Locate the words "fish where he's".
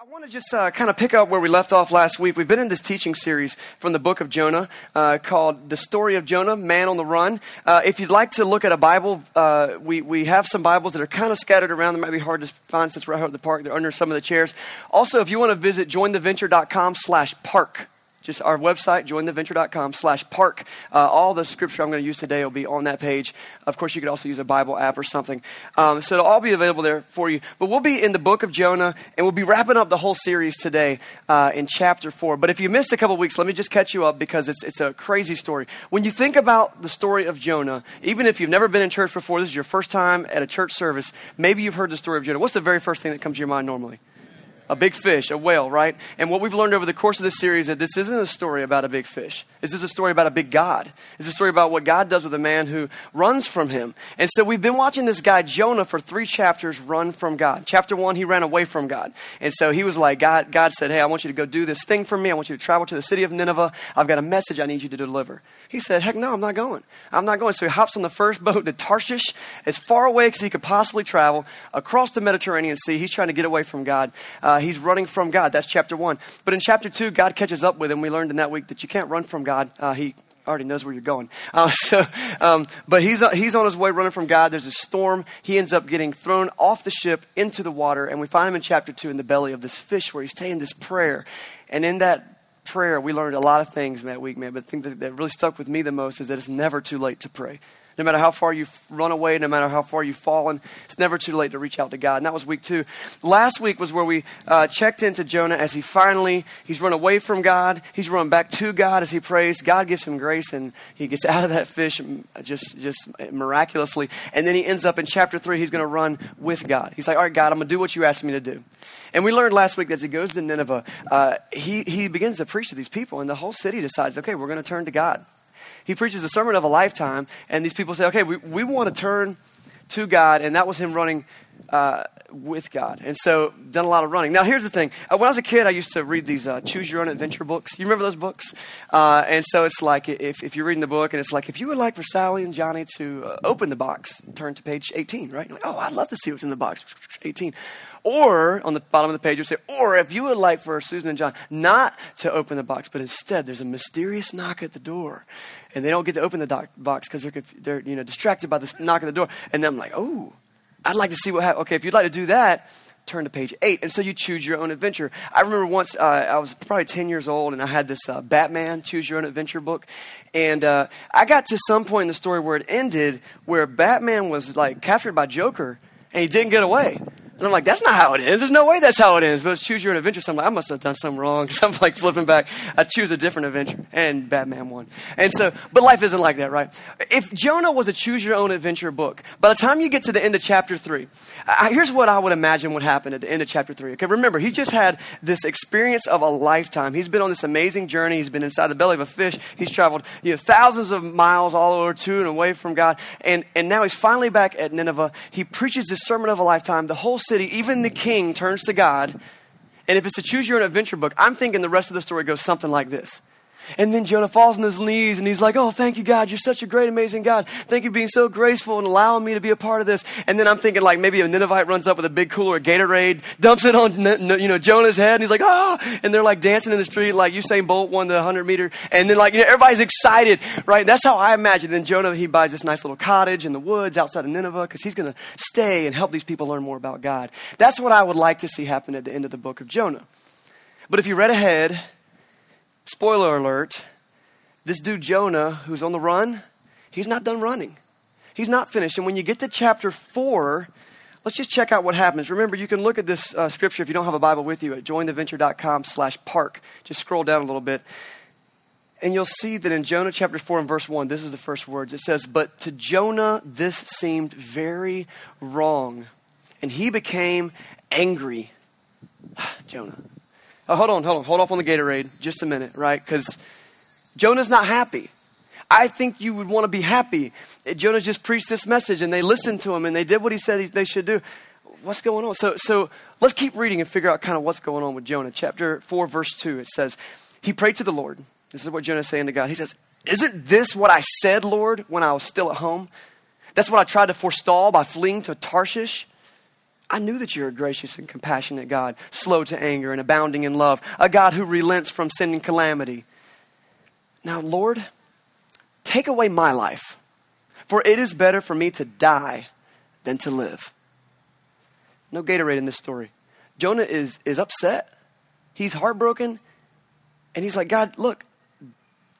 89.76-90.38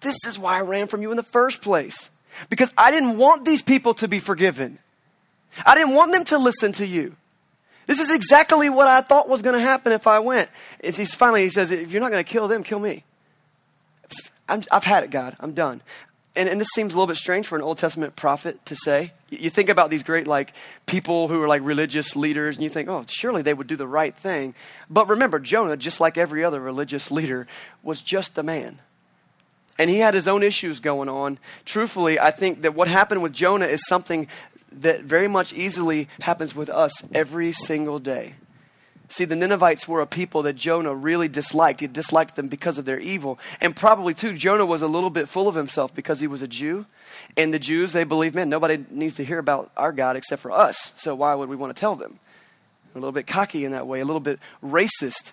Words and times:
this 0.00 0.15
is 0.29 0.38
why 0.38 0.59
I 0.59 0.61
ran 0.61 0.87
from 0.87 1.03
you 1.03 1.11
in 1.11 1.17
the 1.17 1.25
first 1.25 1.61
place. 1.61 2.09
Because 2.49 2.71
I 2.79 2.93
didn't 2.93 3.19
want 3.19 3.44
these 3.44 3.62
people 3.62 3.94
to 3.94 4.06
be 4.06 4.21
forgiven. 4.21 4.79
I 5.67 5.75
didn't 5.75 5.94
want 5.94 6.12
them 6.12 6.25
to 6.26 6.38
listen 6.38 6.71
to 6.75 6.87
you. 6.87 7.17
This 7.87 8.01
is 8.01 8.15
exactly 8.15 8.71
what 8.71 8.89
I 8.89 9.01
thought 9.01 9.29
was 9.29 9.43
going 9.43 9.55
to 9.55 9.61
happen 9.61 9.93
if 9.93 10.07
I 10.07 10.19
went. 10.19 10.49
And 10.83 10.97
he's 10.97 11.15
finally, 11.15 11.43
he 11.43 11.49
says, 11.49 11.71
if 11.71 11.91
you're 11.91 12.01
not 12.01 12.11
going 12.11 12.25
to 12.25 12.31
kill 12.31 12.49
them, 12.49 12.63
kill 12.63 12.79
me. 12.81 13.05
i 14.49 14.63
have 14.71 14.85
had 14.85 15.05
it, 15.05 15.11
God. 15.11 15.37
I'm 15.41 15.53
done. 15.53 15.83
And, 16.37 16.49
and 16.49 16.61
this 16.61 16.69
seems 16.75 16.93
a 16.93 16.97
little 16.97 17.07
bit 17.07 17.17
strange 17.17 17.47
for 17.47 17.57
an 17.57 17.63
Old 17.63 17.79
Testament 17.79 18.17
prophet 18.17 18.65
to 18.67 18.75
say. 18.75 19.13
You 19.31 19.51
think 19.51 19.69
about 19.69 19.91
these 19.91 20.03
great 20.03 20.27
like 20.27 20.53
people 20.87 21.29
who 21.29 21.41
are 21.41 21.47
like 21.47 21.63
religious 21.65 22.17
leaders, 22.17 22.57
and 22.57 22.65
you 22.65 22.71
think, 22.71 22.89
oh, 22.89 23.05
surely 23.09 23.43
they 23.43 23.55
would 23.55 23.69
do 23.69 23.77
the 23.77 23.87
right 23.87 24.15
thing. 24.15 24.55
But 24.91 25.09
remember, 25.09 25.39
Jonah, 25.39 25.77
just 25.77 26.01
like 26.01 26.19
every 26.19 26.43
other 26.43 26.61
religious 26.61 27.11
leader, 27.11 27.47
was 27.83 28.01
just 28.01 28.37
a 28.37 28.43
man. 28.43 28.81
And 29.79 29.91
he 29.91 29.99
had 29.99 30.15
his 30.15 30.29
own 30.29 30.43
issues 30.43 30.81
going 30.81 31.09
on. 31.09 31.39
Truthfully, 31.65 32.19
I 32.19 32.31
think 32.31 32.63
that 32.63 32.75
what 32.75 32.89
happened 32.89 33.23
with 33.23 33.33
Jonah 33.33 33.67
is 33.67 33.85
something 33.87 34.29
that 34.82 35.03
very 35.03 35.29
much 35.29 35.53
easily 35.53 36.09
happens 36.21 36.55
with 36.55 36.69
us 36.69 37.05
every 37.12 37.53
single 37.53 37.99
day. 37.99 38.35
See, 39.09 39.25
the 39.26 39.37
Ninevites 39.37 39.87
were 39.87 40.00
a 40.00 40.06
people 40.06 40.43
that 40.43 40.55
Jonah 40.55 40.94
really 40.94 41.29
disliked. 41.29 41.81
He 41.81 41.87
disliked 41.87 42.37
them 42.37 42.49
because 42.49 42.79
of 42.79 42.85
their 42.85 42.99
evil. 42.99 43.38
And 43.61 43.76
probably, 43.76 44.15
too, 44.15 44.32
Jonah 44.32 44.65
was 44.65 44.82
a 44.82 44.88
little 44.88 45.11
bit 45.11 45.29
full 45.29 45.47
of 45.47 45.55
himself 45.55 45.94
because 45.94 46.21
he 46.21 46.26
was 46.26 46.43
a 46.43 46.49
Jew. 46.49 46.87
And 47.37 47.53
the 47.53 47.59
Jews, 47.59 47.93
they 47.93 48.05
believe, 48.05 48.35
man, 48.35 48.49
nobody 48.49 48.85
needs 48.91 49.15
to 49.17 49.25
hear 49.25 49.38
about 49.38 49.71
our 49.76 49.93
God 49.93 50.17
except 50.17 50.41
for 50.41 50.50
us. 50.50 50.93
So 50.97 51.15
why 51.15 51.35
would 51.35 51.49
we 51.49 51.56
want 51.56 51.76
to 51.76 51.79
tell 51.79 51.94
them? 51.94 52.19
A 52.94 52.99
little 52.99 53.12
bit 53.12 53.26
cocky 53.26 53.65
in 53.65 53.73
that 53.73 53.87
way, 53.87 54.00
a 54.00 54.05
little 54.05 54.21
bit 54.21 54.38
racist 54.62 55.32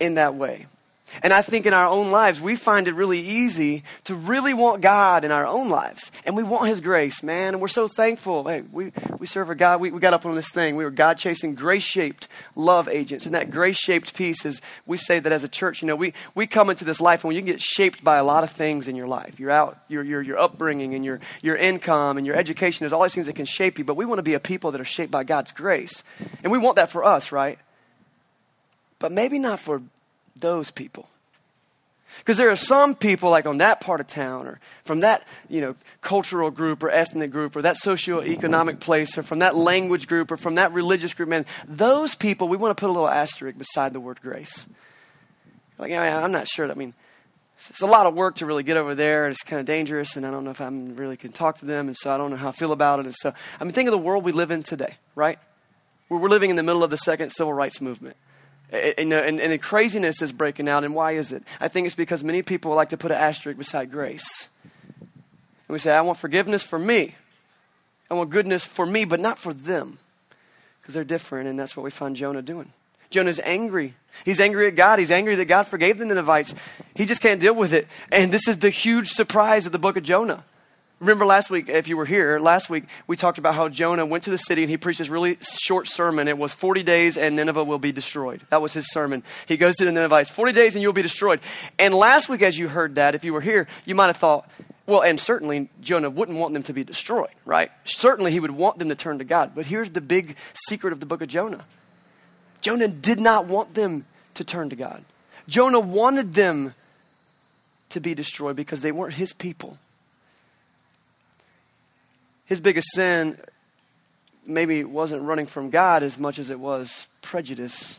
in 0.00 0.14
that 0.14 0.34
way. 0.34 0.66
And 1.22 1.32
I 1.32 1.42
think 1.42 1.64
in 1.66 1.74
our 1.74 1.86
own 1.86 2.10
lives, 2.10 2.40
we 2.40 2.56
find 2.56 2.88
it 2.88 2.94
really 2.94 3.20
easy 3.20 3.84
to 4.04 4.14
really 4.14 4.52
want 4.52 4.80
God 4.80 5.24
in 5.24 5.30
our 5.30 5.46
own 5.46 5.68
lives. 5.68 6.10
And 6.24 6.34
we 6.34 6.42
want 6.42 6.68
His 6.68 6.80
grace, 6.80 7.22
man. 7.22 7.54
And 7.54 7.60
we're 7.60 7.68
so 7.68 7.88
thankful. 7.88 8.48
Hey, 8.48 8.62
we, 8.72 8.90
we 9.18 9.26
serve 9.26 9.50
a 9.50 9.54
God. 9.54 9.80
We, 9.80 9.90
we 9.90 10.00
got 10.00 10.14
up 10.14 10.26
on 10.26 10.34
this 10.34 10.48
thing. 10.48 10.76
We 10.76 10.84
were 10.84 10.90
God 10.90 11.18
chasing, 11.18 11.54
grace 11.54 11.84
shaped 11.84 12.26
love 12.56 12.88
agents. 12.88 13.26
And 13.26 13.34
that 13.34 13.50
grace 13.50 13.76
shaped 13.76 14.16
piece 14.16 14.44
is, 14.44 14.60
we 14.86 14.96
say 14.96 15.18
that 15.20 15.30
as 15.30 15.44
a 15.44 15.48
church, 15.48 15.82
you 15.82 15.86
know, 15.86 15.96
we, 15.96 16.14
we 16.34 16.46
come 16.46 16.68
into 16.68 16.84
this 16.84 17.00
life 17.00 17.22
and 17.22 17.34
you 17.34 17.42
get 17.42 17.62
shaped 17.62 18.02
by 18.02 18.16
a 18.16 18.24
lot 18.24 18.42
of 18.42 18.50
things 18.50 18.88
in 18.88 18.96
your 18.96 19.06
life. 19.06 19.38
You're 19.38 19.50
out, 19.50 19.78
your, 19.88 20.02
your, 20.02 20.22
your 20.22 20.38
upbringing 20.38 20.94
and 20.94 21.04
your, 21.04 21.20
your 21.42 21.56
income 21.56 22.16
and 22.16 22.26
your 22.26 22.34
education. 22.34 22.84
There's 22.84 22.92
all 22.92 23.02
these 23.02 23.14
things 23.14 23.26
that 23.26 23.36
can 23.36 23.46
shape 23.46 23.78
you. 23.78 23.84
But 23.84 23.96
we 23.96 24.04
want 24.04 24.18
to 24.18 24.24
be 24.24 24.34
a 24.34 24.40
people 24.40 24.72
that 24.72 24.80
are 24.80 24.86
shaped 24.86 25.12
by 25.12 25.22
God's 25.22 25.52
grace. 25.52 26.02
And 26.42 26.50
we 26.50 26.58
want 26.58 26.76
that 26.76 26.90
for 26.90 27.04
us, 27.04 27.30
right? 27.30 27.58
But 28.98 29.12
maybe 29.12 29.38
not 29.38 29.60
for 29.60 29.80
those 30.44 30.70
people. 30.70 31.08
Because 32.18 32.36
there 32.36 32.50
are 32.50 32.56
some 32.56 32.94
people, 32.94 33.30
like 33.30 33.46
on 33.46 33.58
that 33.58 33.80
part 33.80 34.00
of 34.00 34.06
town, 34.06 34.46
or 34.46 34.60
from 34.84 35.00
that 35.00 35.26
you 35.48 35.60
know 35.60 35.74
cultural 36.00 36.50
group 36.50 36.82
or 36.82 36.90
ethnic 36.90 37.30
group, 37.32 37.56
or 37.56 37.62
that 37.62 37.76
socioeconomic 37.76 38.78
place, 38.78 39.18
or 39.18 39.22
from 39.22 39.40
that 39.40 39.56
language 39.56 40.06
group, 40.06 40.30
or 40.30 40.36
from 40.36 40.54
that 40.54 40.72
religious 40.72 41.12
group. 41.12 41.28
Man, 41.28 41.46
those 41.66 42.14
people, 42.14 42.46
we 42.46 42.56
want 42.56 42.76
to 42.76 42.80
put 42.80 42.88
a 42.88 42.92
little 42.92 43.08
asterisk 43.08 43.58
beside 43.58 43.92
the 43.92 44.00
word 44.00 44.20
grace. 44.20 44.68
Like, 45.78 45.90
yeah, 45.90 46.22
I'm 46.22 46.30
not 46.30 46.46
sure. 46.46 46.70
I 46.70 46.74
mean, 46.74 46.94
it's 47.68 47.80
a 47.80 47.86
lot 47.86 48.06
of 48.06 48.14
work 48.14 48.36
to 48.36 48.46
really 48.46 48.62
get 48.62 48.76
over 48.76 48.94
there. 48.94 49.26
It's 49.26 49.42
kind 49.42 49.58
of 49.58 49.66
dangerous, 49.66 50.14
and 50.14 50.24
I 50.24 50.30
don't 50.30 50.44
know 50.44 50.52
if 50.52 50.60
I 50.60 50.68
really 50.68 51.16
can 51.16 51.32
talk 51.32 51.58
to 51.58 51.64
them, 51.64 51.88
and 51.88 51.96
so 51.96 52.14
I 52.14 52.16
don't 52.16 52.30
know 52.30 52.36
how 52.36 52.50
I 52.50 52.52
feel 52.52 52.70
about 52.70 53.00
it. 53.00 53.06
And 53.06 53.14
so, 53.14 53.32
I 53.58 53.64
mean, 53.64 53.72
think 53.72 53.88
of 53.88 53.92
the 53.92 53.98
world 53.98 54.22
we 54.22 54.30
live 54.30 54.52
in 54.52 54.62
today, 54.62 54.98
right? 55.16 55.38
We're 56.08 56.28
living 56.28 56.50
in 56.50 56.56
the 56.56 56.62
middle 56.62 56.84
of 56.84 56.90
the 56.90 56.98
second 56.98 57.30
civil 57.30 57.52
rights 57.52 57.80
movement. 57.80 58.16
Uh, 58.74 58.92
and, 58.98 59.12
and, 59.12 59.40
and 59.40 59.62
craziness 59.62 60.20
is 60.20 60.32
breaking 60.32 60.68
out. 60.68 60.82
And 60.82 60.94
why 60.94 61.12
is 61.12 61.30
it? 61.30 61.44
I 61.60 61.68
think 61.68 61.86
it's 61.86 61.94
because 61.94 62.24
many 62.24 62.42
people 62.42 62.74
like 62.74 62.88
to 62.88 62.96
put 62.96 63.12
an 63.12 63.18
asterisk 63.18 63.56
beside 63.56 63.90
grace. 63.90 64.48
And 65.00 65.68
we 65.68 65.78
say, 65.78 65.94
I 65.94 66.00
want 66.00 66.18
forgiveness 66.18 66.62
for 66.62 66.78
me. 66.78 67.14
I 68.10 68.14
want 68.14 68.30
goodness 68.30 68.64
for 68.64 68.84
me, 68.84 69.04
but 69.04 69.20
not 69.20 69.38
for 69.38 69.54
them. 69.54 69.98
Because 70.80 70.94
they're 70.94 71.04
different, 71.04 71.48
and 71.48 71.58
that's 71.58 71.76
what 71.76 71.84
we 71.84 71.90
find 71.90 72.16
Jonah 72.16 72.42
doing. 72.42 72.72
Jonah's 73.10 73.40
angry. 73.40 73.94
He's 74.24 74.40
angry 74.40 74.66
at 74.66 74.74
God. 74.74 74.98
He's 74.98 75.12
angry 75.12 75.36
that 75.36 75.44
God 75.44 75.68
forgave 75.68 75.98
the 75.98 76.04
Ninevites. 76.04 76.54
He 76.94 77.06
just 77.06 77.22
can't 77.22 77.40
deal 77.40 77.54
with 77.54 77.72
it. 77.72 77.86
And 78.10 78.32
this 78.32 78.48
is 78.48 78.58
the 78.58 78.70
huge 78.70 79.10
surprise 79.10 79.66
of 79.66 79.72
the 79.72 79.78
book 79.78 79.96
of 79.96 80.02
Jonah. 80.02 80.44
Remember 81.04 81.26
last 81.26 81.50
week, 81.50 81.68
if 81.68 81.86
you 81.86 81.98
were 81.98 82.06
here, 82.06 82.38
last 82.38 82.70
week 82.70 82.84
we 83.06 83.14
talked 83.14 83.36
about 83.36 83.54
how 83.54 83.68
Jonah 83.68 84.06
went 84.06 84.24
to 84.24 84.30
the 84.30 84.38
city 84.38 84.62
and 84.62 84.70
he 84.70 84.78
preached 84.78 85.00
this 85.00 85.10
really 85.10 85.36
short 85.42 85.86
sermon. 85.86 86.28
It 86.28 86.38
was 86.38 86.54
40 86.54 86.82
days 86.82 87.18
and 87.18 87.36
Nineveh 87.36 87.62
will 87.62 87.78
be 87.78 87.92
destroyed. 87.92 88.40
That 88.48 88.62
was 88.62 88.72
his 88.72 88.90
sermon. 88.90 89.22
He 89.46 89.58
goes 89.58 89.76
to 89.76 89.84
the 89.84 89.92
Ninevites, 89.92 90.30
40 90.30 90.52
days 90.52 90.76
and 90.76 90.82
you'll 90.82 90.94
be 90.94 91.02
destroyed. 91.02 91.40
And 91.78 91.92
last 91.92 92.30
week, 92.30 92.40
as 92.40 92.58
you 92.58 92.68
heard 92.68 92.94
that, 92.94 93.14
if 93.14 93.22
you 93.22 93.34
were 93.34 93.42
here, 93.42 93.68
you 93.84 93.94
might 93.94 94.06
have 94.06 94.16
thought, 94.16 94.50
well, 94.86 95.02
and 95.02 95.20
certainly 95.20 95.68
Jonah 95.82 96.08
wouldn't 96.08 96.38
want 96.38 96.54
them 96.54 96.62
to 96.62 96.72
be 96.72 96.84
destroyed, 96.84 97.28
right? 97.44 97.70
Certainly 97.84 98.32
he 98.32 98.40
would 98.40 98.52
want 98.52 98.78
them 98.78 98.88
to 98.88 98.94
turn 98.94 99.18
to 99.18 99.24
God. 99.24 99.52
But 99.54 99.66
here's 99.66 99.90
the 99.90 100.00
big 100.00 100.36
secret 100.54 100.94
of 100.94 101.00
the 101.00 101.06
book 101.06 101.20
of 101.20 101.28
Jonah 101.28 101.66
Jonah 102.62 102.88
did 102.88 103.20
not 103.20 103.44
want 103.44 103.74
them 103.74 104.06
to 104.32 104.42
turn 104.42 104.70
to 104.70 104.76
God. 104.76 105.04
Jonah 105.48 105.80
wanted 105.80 106.32
them 106.32 106.72
to 107.90 108.00
be 108.00 108.14
destroyed 108.14 108.56
because 108.56 108.80
they 108.80 108.90
weren't 108.90 109.16
his 109.16 109.34
people. 109.34 109.76
His 112.46 112.60
biggest 112.60 112.88
sin 112.92 113.38
maybe 114.46 114.84
wasn't 114.84 115.22
running 115.22 115.46
from 115.46 115.70
God 115.70 116.02
as 116.02 116.18
much 116.18 116.38
as 116.38 116.50
it 116.50 116.60
was 116.60 117.06
prejudice 117.22 117.98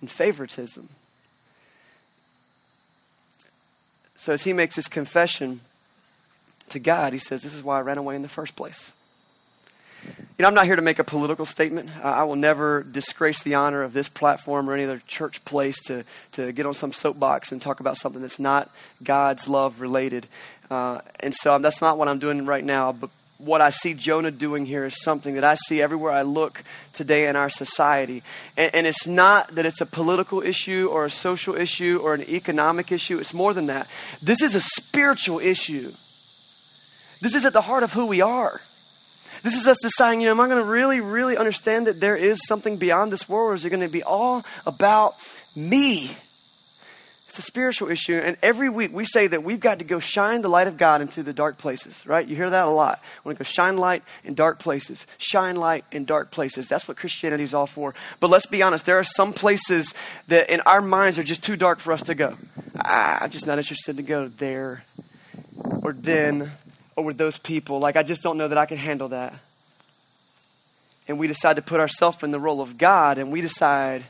and 0.00 0.10
favoritism. 0.10 0.88
So 4.16 4.32
as 4.32 4.44
he 4.44 4.52
makes 4.52 4.74
his 4.74 4.88
confession 4.88 5.60
to 6.70 6.78
God, 6.78 7.12
he 7.12 7.18
says, 7.18 7.42
This 7.42 7.54
is 7.54 7.62
why 7.62 7.78
I 7.78 7.82
ran 7.82 7.98
away 7.98 8.16
in 8.16 8.22
the 8.22 8.28
first 8.28 8.56
place. 8.56 8.90
You 10.04 10.42
know, 10.42 10.48
I'm 10.48 10.54
not 10.54 10.66
here 10.66 10.76
to 10.76 10.82
make 10.82 10.98
a 10.98 11.04
political 11.04 11.46
statement. 11.46 11.88
I 12.04 12.24
will 12.24 12.36
never 12.36 12.82
disgrace 12.82 13.42
the 13.42 13.54
honor 13.54 13.82
of 13.82 13.92
this 13.92 14.08
platform 14.08 14.68
or 14.68 14.74
any 14.74 14.84
other 14.84 15.00
church 15.06 15.44
place 15.44 15.80
to, 15.84 16.04
to 16.32 16.52
get 16.52 16.66
on 16.66 16.74
some 16.74 16.92
soapbox 16.92 17.52
and 17.52 17.60
talk 17.60 17.80
about 17.80 17.96
something 17.96 18.20
that's 18.20 18.38
not 18.38 18.70
God's 19.02 19.48
love 19.48 19.80
related. 19.80 20.26
Uh, 20.70 21.00
and 21.20 21.34
so 21.34 21.58
that's 21.58 21.80
not 21.80 21.98
what 21.98 22.08
I'm 22.08 22.18
doing 22.18 22.44
right 22.46 22.64
now. 22.64 22.92
But 22.92 23.10
what 23.38 23.60
I 23.60 23.70
see 23.70 23.94
Jonah 23.94 24.30
doing 24.30 24.66
here 24.66 24.84
is 24.84 25.02
something 25.02 25.34
that 25.34 25.44
I 25.44 25.54
see 25.54 25.82
everywhere 25.82 26.12
I 26.12 26.22
look 26.22 26.62
today 26.92 27.28
in 27.28 27.36
our 27.36 27.50
society. 27.50 28.22
And, 28.56 28.74
and, 28.74 28.86
it's 28.86 29.06
not 29.06 29.48
that 29.54 29.66
it's 29.66 29.80
a 29.80 29.86
political 29.86 30.40
issue 30.40 30.88
or 30.90 31.04
a 31.04 31.10
social 31.10 31.54
issue 31.54 32.00
or 32.02 32.14
an 32.14 32.22
economic 32.22 32.90
issue, 32.92 33.18
it's 33.18 33.34
more 33.34 33.52
than 33.52 33.66
that. 33.66 33.90
This 34.22 34.42
is 34.42 34.54
a 34.54 34.60
spiritual 34.60 35.38
issue. 35.38 35.90
This 37.20 37.34
is 37.34 37.44
at 37.44 37.52
the 37.52 37.62
heart 37.62 37.82
of 37.82 37.92
who 37.92 38.06
we 38.06 38.20
are. 38.20 38.60
This 39.42 39.54
is 39.54 39.68
us 39.68 39.78
deciding, 39.80 40.20
you 40.20 40.26
know, 40.26 40.32
am 40.32 40.40
I 40.40 40.48
going 40.48 40.58
to 40.58 40.68
really, 40.68 41.00
really 41.00 41.36
understand 41.36 41.86
that 41.86 42.00
there 42.00 42.16
is 42.16 42.44
something 42.46 42.78
beyond 42.78 43.12
this 43.12 43.28
world, 43.28 43.52
or 43.52 43.54
is 43.54 43.64
it 43.64 43.70
going 43.70 43.80
to 43.80 43.88
be 43.88 44.02
all 44.02 44.44
about 44.66 45.14
me? 45.54 46.16
It's 47.36 47.46
a 47.46 47.50
spiritual 47.50 47.90
issue. 47.90 48.14
And 48.14 48.38
every 48.42 48.70
week 48.70 48.94
we 48.94 49.04
say 49.04 49.26
that 49.26 49.42
we've 49.42 49.60
got 49.60 49.80
to 49.80 49.84
go 49.84 49.98
shine 49.98 50.40
the 50.40 50.48
light 50.48 50.68
of 50.68 50.78
God 50.78 51.02
into 51.02 51.22
the 51.22 51.34
dark 51.34 51.58
places, 51.58 52.02
right? 52.06 52.26
You 52.26 52.34
hear 52.34 52.48
that 52.48 52.66
a 52.66 52.70
lot. 52.70 52.98
We 53.22 53.28
want 53.28 53.36
to 53.36 53.44
go 53.44 53.46
shine 53.46 53.76
light 53.76 54.02
in 54.24 54.32
dark 54.32 54.58
places. 54.58 55.06
Shine 55.18 55.56
light 55.56 55.84
in 55.92 56.06
dark 56.06 56.30
places. 56.30 56.66
That's 56.66 56.88
what 56.88 56.96
Christianity 56.96 57.44
is 57.44 57.52
all 57.52 57.66
for. 57.66 57.94
But 58.20 58.30
let's 58.30 58.46
be 58.46 58.62
honest, 58.62 58.86
there 58.86 58.98
are 58.98 59.04
some 59.04 59.34
places 59.34 59.92
that 60.28 60.48
in 60.48 60.62
our 60.62 60.80
minds 60.80 61.18
are 61.18 61.22
just 61.22 61.44
too 61.44 61.56
dark 61.56 61.78
for 61.78 61.92
us 61.92 62.04
to 62.04 62.14
go. 62.14 62.38
Ah, 62.78 63.18
I'm 63.20 63.28
just 63.28 63.46
not 63.46 63.58
interested 63.58 63.98
to 63.98 64.02
go 64.02 64.28
there 64.28 64.84
or 65.82 65.92
then 65.92 66.52
or 66.96 67.04
with 67.04 67.18
those 67.18 67.36
people. 67.36 67.80
Like, 67.80 67.96
I 67.96 68.02
just 68.02 68.22
don't 68.22 68.38
know 68.38 68.48
that 68.48 68.56
I 68.56 68.64
can 68.64 68.78
handle 68.78 69.08
that. 69.08 69.34
And 71.06 71.18
we 71.18 71.26
decide 71.26 71.56
to 71.56 71.62
put 71.62 71.80
ourselves 71.80 72.22
in 72.22 72.30
the 72.30 72.40
role 72.40 72.62
of 72.62 72.78
God 72.78 73.18
and 73.18 73.30
we 73.30 73.42
decide 73.42 74.04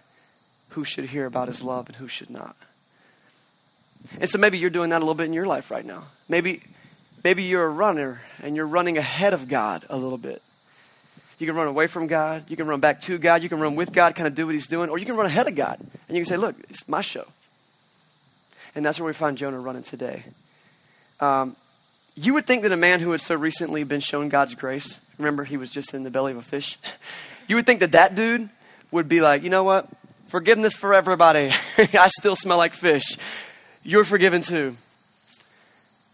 who 0.70 0.84
should 0.84 1.06
hear 1.06 1.26
about 1.26 1.48
his 1.48 1.60
love 1.60 1.88
and 1.88 1.96
who 1.96 2.06
should 2.06 2.30
not. 2.30 2.54
And 4.20 4.28
so 4.28 4.38
maybe 4.38 4.58
you're 4.58 4.70
doing 4.70 4.90
that 4.90 4.98
a 4.98 5.04
little 5.04 5.14
bit 5.14 5.26
in 5.26 5.32
your 5.32 5.46
life 5.46 5.70
right 5.70 5.84
now. 5.84 6.04
Maybe, 6.28 6.62
maybe 7.24 7.44
you're 7.44 7.64
a 7.64 7.70
runner 7.70 8.20
and 8.42 8.56
you're 8.56 8.66
running 8.66 8.98
ahead 8.98 9.34
of 9.34 9.48
God 9.48 9.84
a 9.88 9.96
little 9.96 10.18
bit. 10.18 10.42
You 11.38 11.46
can 11.46 11.54
run 11.54 11.68
away 11.68 11.86
from 11.86 12.06
God. 12.06 12.44
You 12.48 12.56
can 12.56 12.66
run 12.66 12.80
back 12.80 13.02
to 13.02 13.18
God. 13.18 13.42
You 13.42 13.48
can 13.48 13.60
run 13.60 13.76
with 13.76 13.92
God, 13.92 14.14
kind 14.14 14.26
of 14.26 14.34
do 14.34 14.46
what 14.46 14.54
He's 14.54 14.66
doing. 14.66 14.88
Or 14.88 14.98
you 14.98 15.04
can 15.04 15.16
run 15.16 15.26
ahead 15.26 15.46
of 15.46 15.54
God. 15.54 15.78
And 16.08 16.16
you 16.16 16.22
can 16.22 16.24
say, 16.24 16.36
look, 16.36 16.56
it's 16.70 16.88
my 16.88 17.02
show. 17.02 17.26
And 18.74 18.84
that's 18.84 18.98
where 18.98 19.06
we 19.06 19.12
find 19.12 19.36
Jonah 19.36 19.58
running 19.58 19.82
today. 19.82 20.22
Um, 21.20 21.56
you 22.14 22.32
would 22.34 22.46
think 22.46 22.62
that 22.62 22.72
a 22.72 22.76
man 22.76 23.00
who 23.00 23.10
had 23.10 23.20
so 23.20 23.34
recently 23.34 23.84
been 23.84 24.00
shown 24.00 24.28
God's 24.28 24.54
grace, 24.54 25.14
remember 25.18 25.44
he 25.44 25.56
was 25.56 25.70
just 25.70 25.92
in 25.92 26.04
the 26.04 26.10
belly 26.10 26.32
of 26.32 26.38
a 26.38 26.42
fish, 26.42 26.78
you 27.48 27.56
would 27.56 27.66
think 27.66 27.80
that 27.80 27.92
that 27.92 28.14
dude 28.14 28.48
would 28.90 29.08
be 29.08 29.20
like, 29.20 29.42
you 29.42 29.50
know 29.50 29.64
what? 29.64 29.88
Forgiveness 30.28 30.74
for 30.74 30.94
everybody. 30.94 31.52
I 31.78 32.08
still 32.08 32.36
smell 32.36 32.56
like 32.56 32.72
fish. 32.72 33.16
You're 33.86 34.04
forgiven 34.04 34.42
too. 34.42 34.76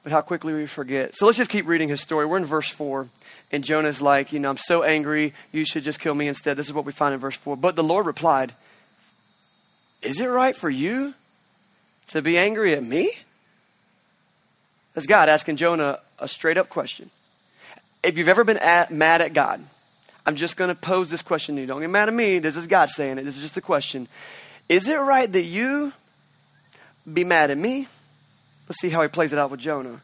But 0.03 0.13
how 0.13 0.21
quickly 0.21 0.53
we 0.53 0.67
forget. 0.67 1.17
So 1.17 1.25
let's 1.25 1.39
just 1.39 1.51
keep 1.51 1.67
reading 1.67 1.89
his 1.89 2.03
story. 2.03 2.27
We're 2.27 2.37
in 2.37 2.45
verse 2.45 2.69
4. 2.69 3.09
And 3.51 3.65
Jonah's 3.65 4.03
like, 4.03 4.31
you 4.31 4.41
know, 4.41 4.51
I'm 4.51 4.59
so 4.59 4.83
angry, 4.83 5.33
you 5.53 5.65
should 5.65 5.83
just 5.83 5.99
kill 5.99 6.15
me 6.15 6.29
instead. 6.29 6.59
This 6.59 6.67
is 6.67 6.75
what 6.75 6.85
we 6.85 6.93
find 6.93 7.15
in 7.15 7.21
verse 7.21 7.37
4. 7.37 7.57
But 7.57 7.75
the 7.75 7.83
Lord 7.83 8.05
replied, 8.05 8.53
Is 10.03 10.21
it 10.21 10.27
right 10.27 10.55
for 10.55 10.69
you 10.69 11.15
to 12.09 12.21
be 12.21 12.37
angry 12.37 12.75
at 12.75 12.85
me? 12.85 13.11
That's 14.93 15.07
God 15.07 15.31
asking 15.31 15.57
Jonah 15.57 15.99
a 16.19 16.29
straight 16.29 16.59
up 16.59 16.69
question. 16.69 17.09
If 18.03 18.19
you've 18.19 18.29
ever 18.29 18.45
been 18.45 18.59
at, 18.59 18.91
mad 18.91 19.23
at 19.23 19.33
God, 19.33 19.61
I'm 20.27 20.37
just 20.37 20.59
going 20.59 20.69
to 20.69 20.79
pose 20.79 21.09
this 21.09 21.23
question 21.23 21.55
to 21.55 21.63
you. 21.63 21.67
Don't 21.67 21.81
get 21.81 21.89
mad 21.89 22.09
at 22.09 22.15
me. 22.15 22.39
This 22.39 22.57
is 22.57 22.67
God 22.67 22.91
saying 22.91 23.17
it. 23.17 23.25
This 23.25 23.37
is 23.37 23.43
just 23.43 23.57
a 23.57 23.63
question. 23.63 24.09
Is 24.69 24.89
it 24.89 24.97
right 24.97 25.31
that 25.33 25.45
you 25.45 25.95
be 27.11 27.25
mad 27.25 27.51
at 27.51 27.59
me? 27.59 27.89
Let's 28.69 28.81
see 28.81 28.89
how 28.89 29.03
he 29.03 29.09
plays 29.09 29.33
it 29.33 29.39
out 29.39 29.51
with 29.51 29.61
Jonah. 29.61 30.01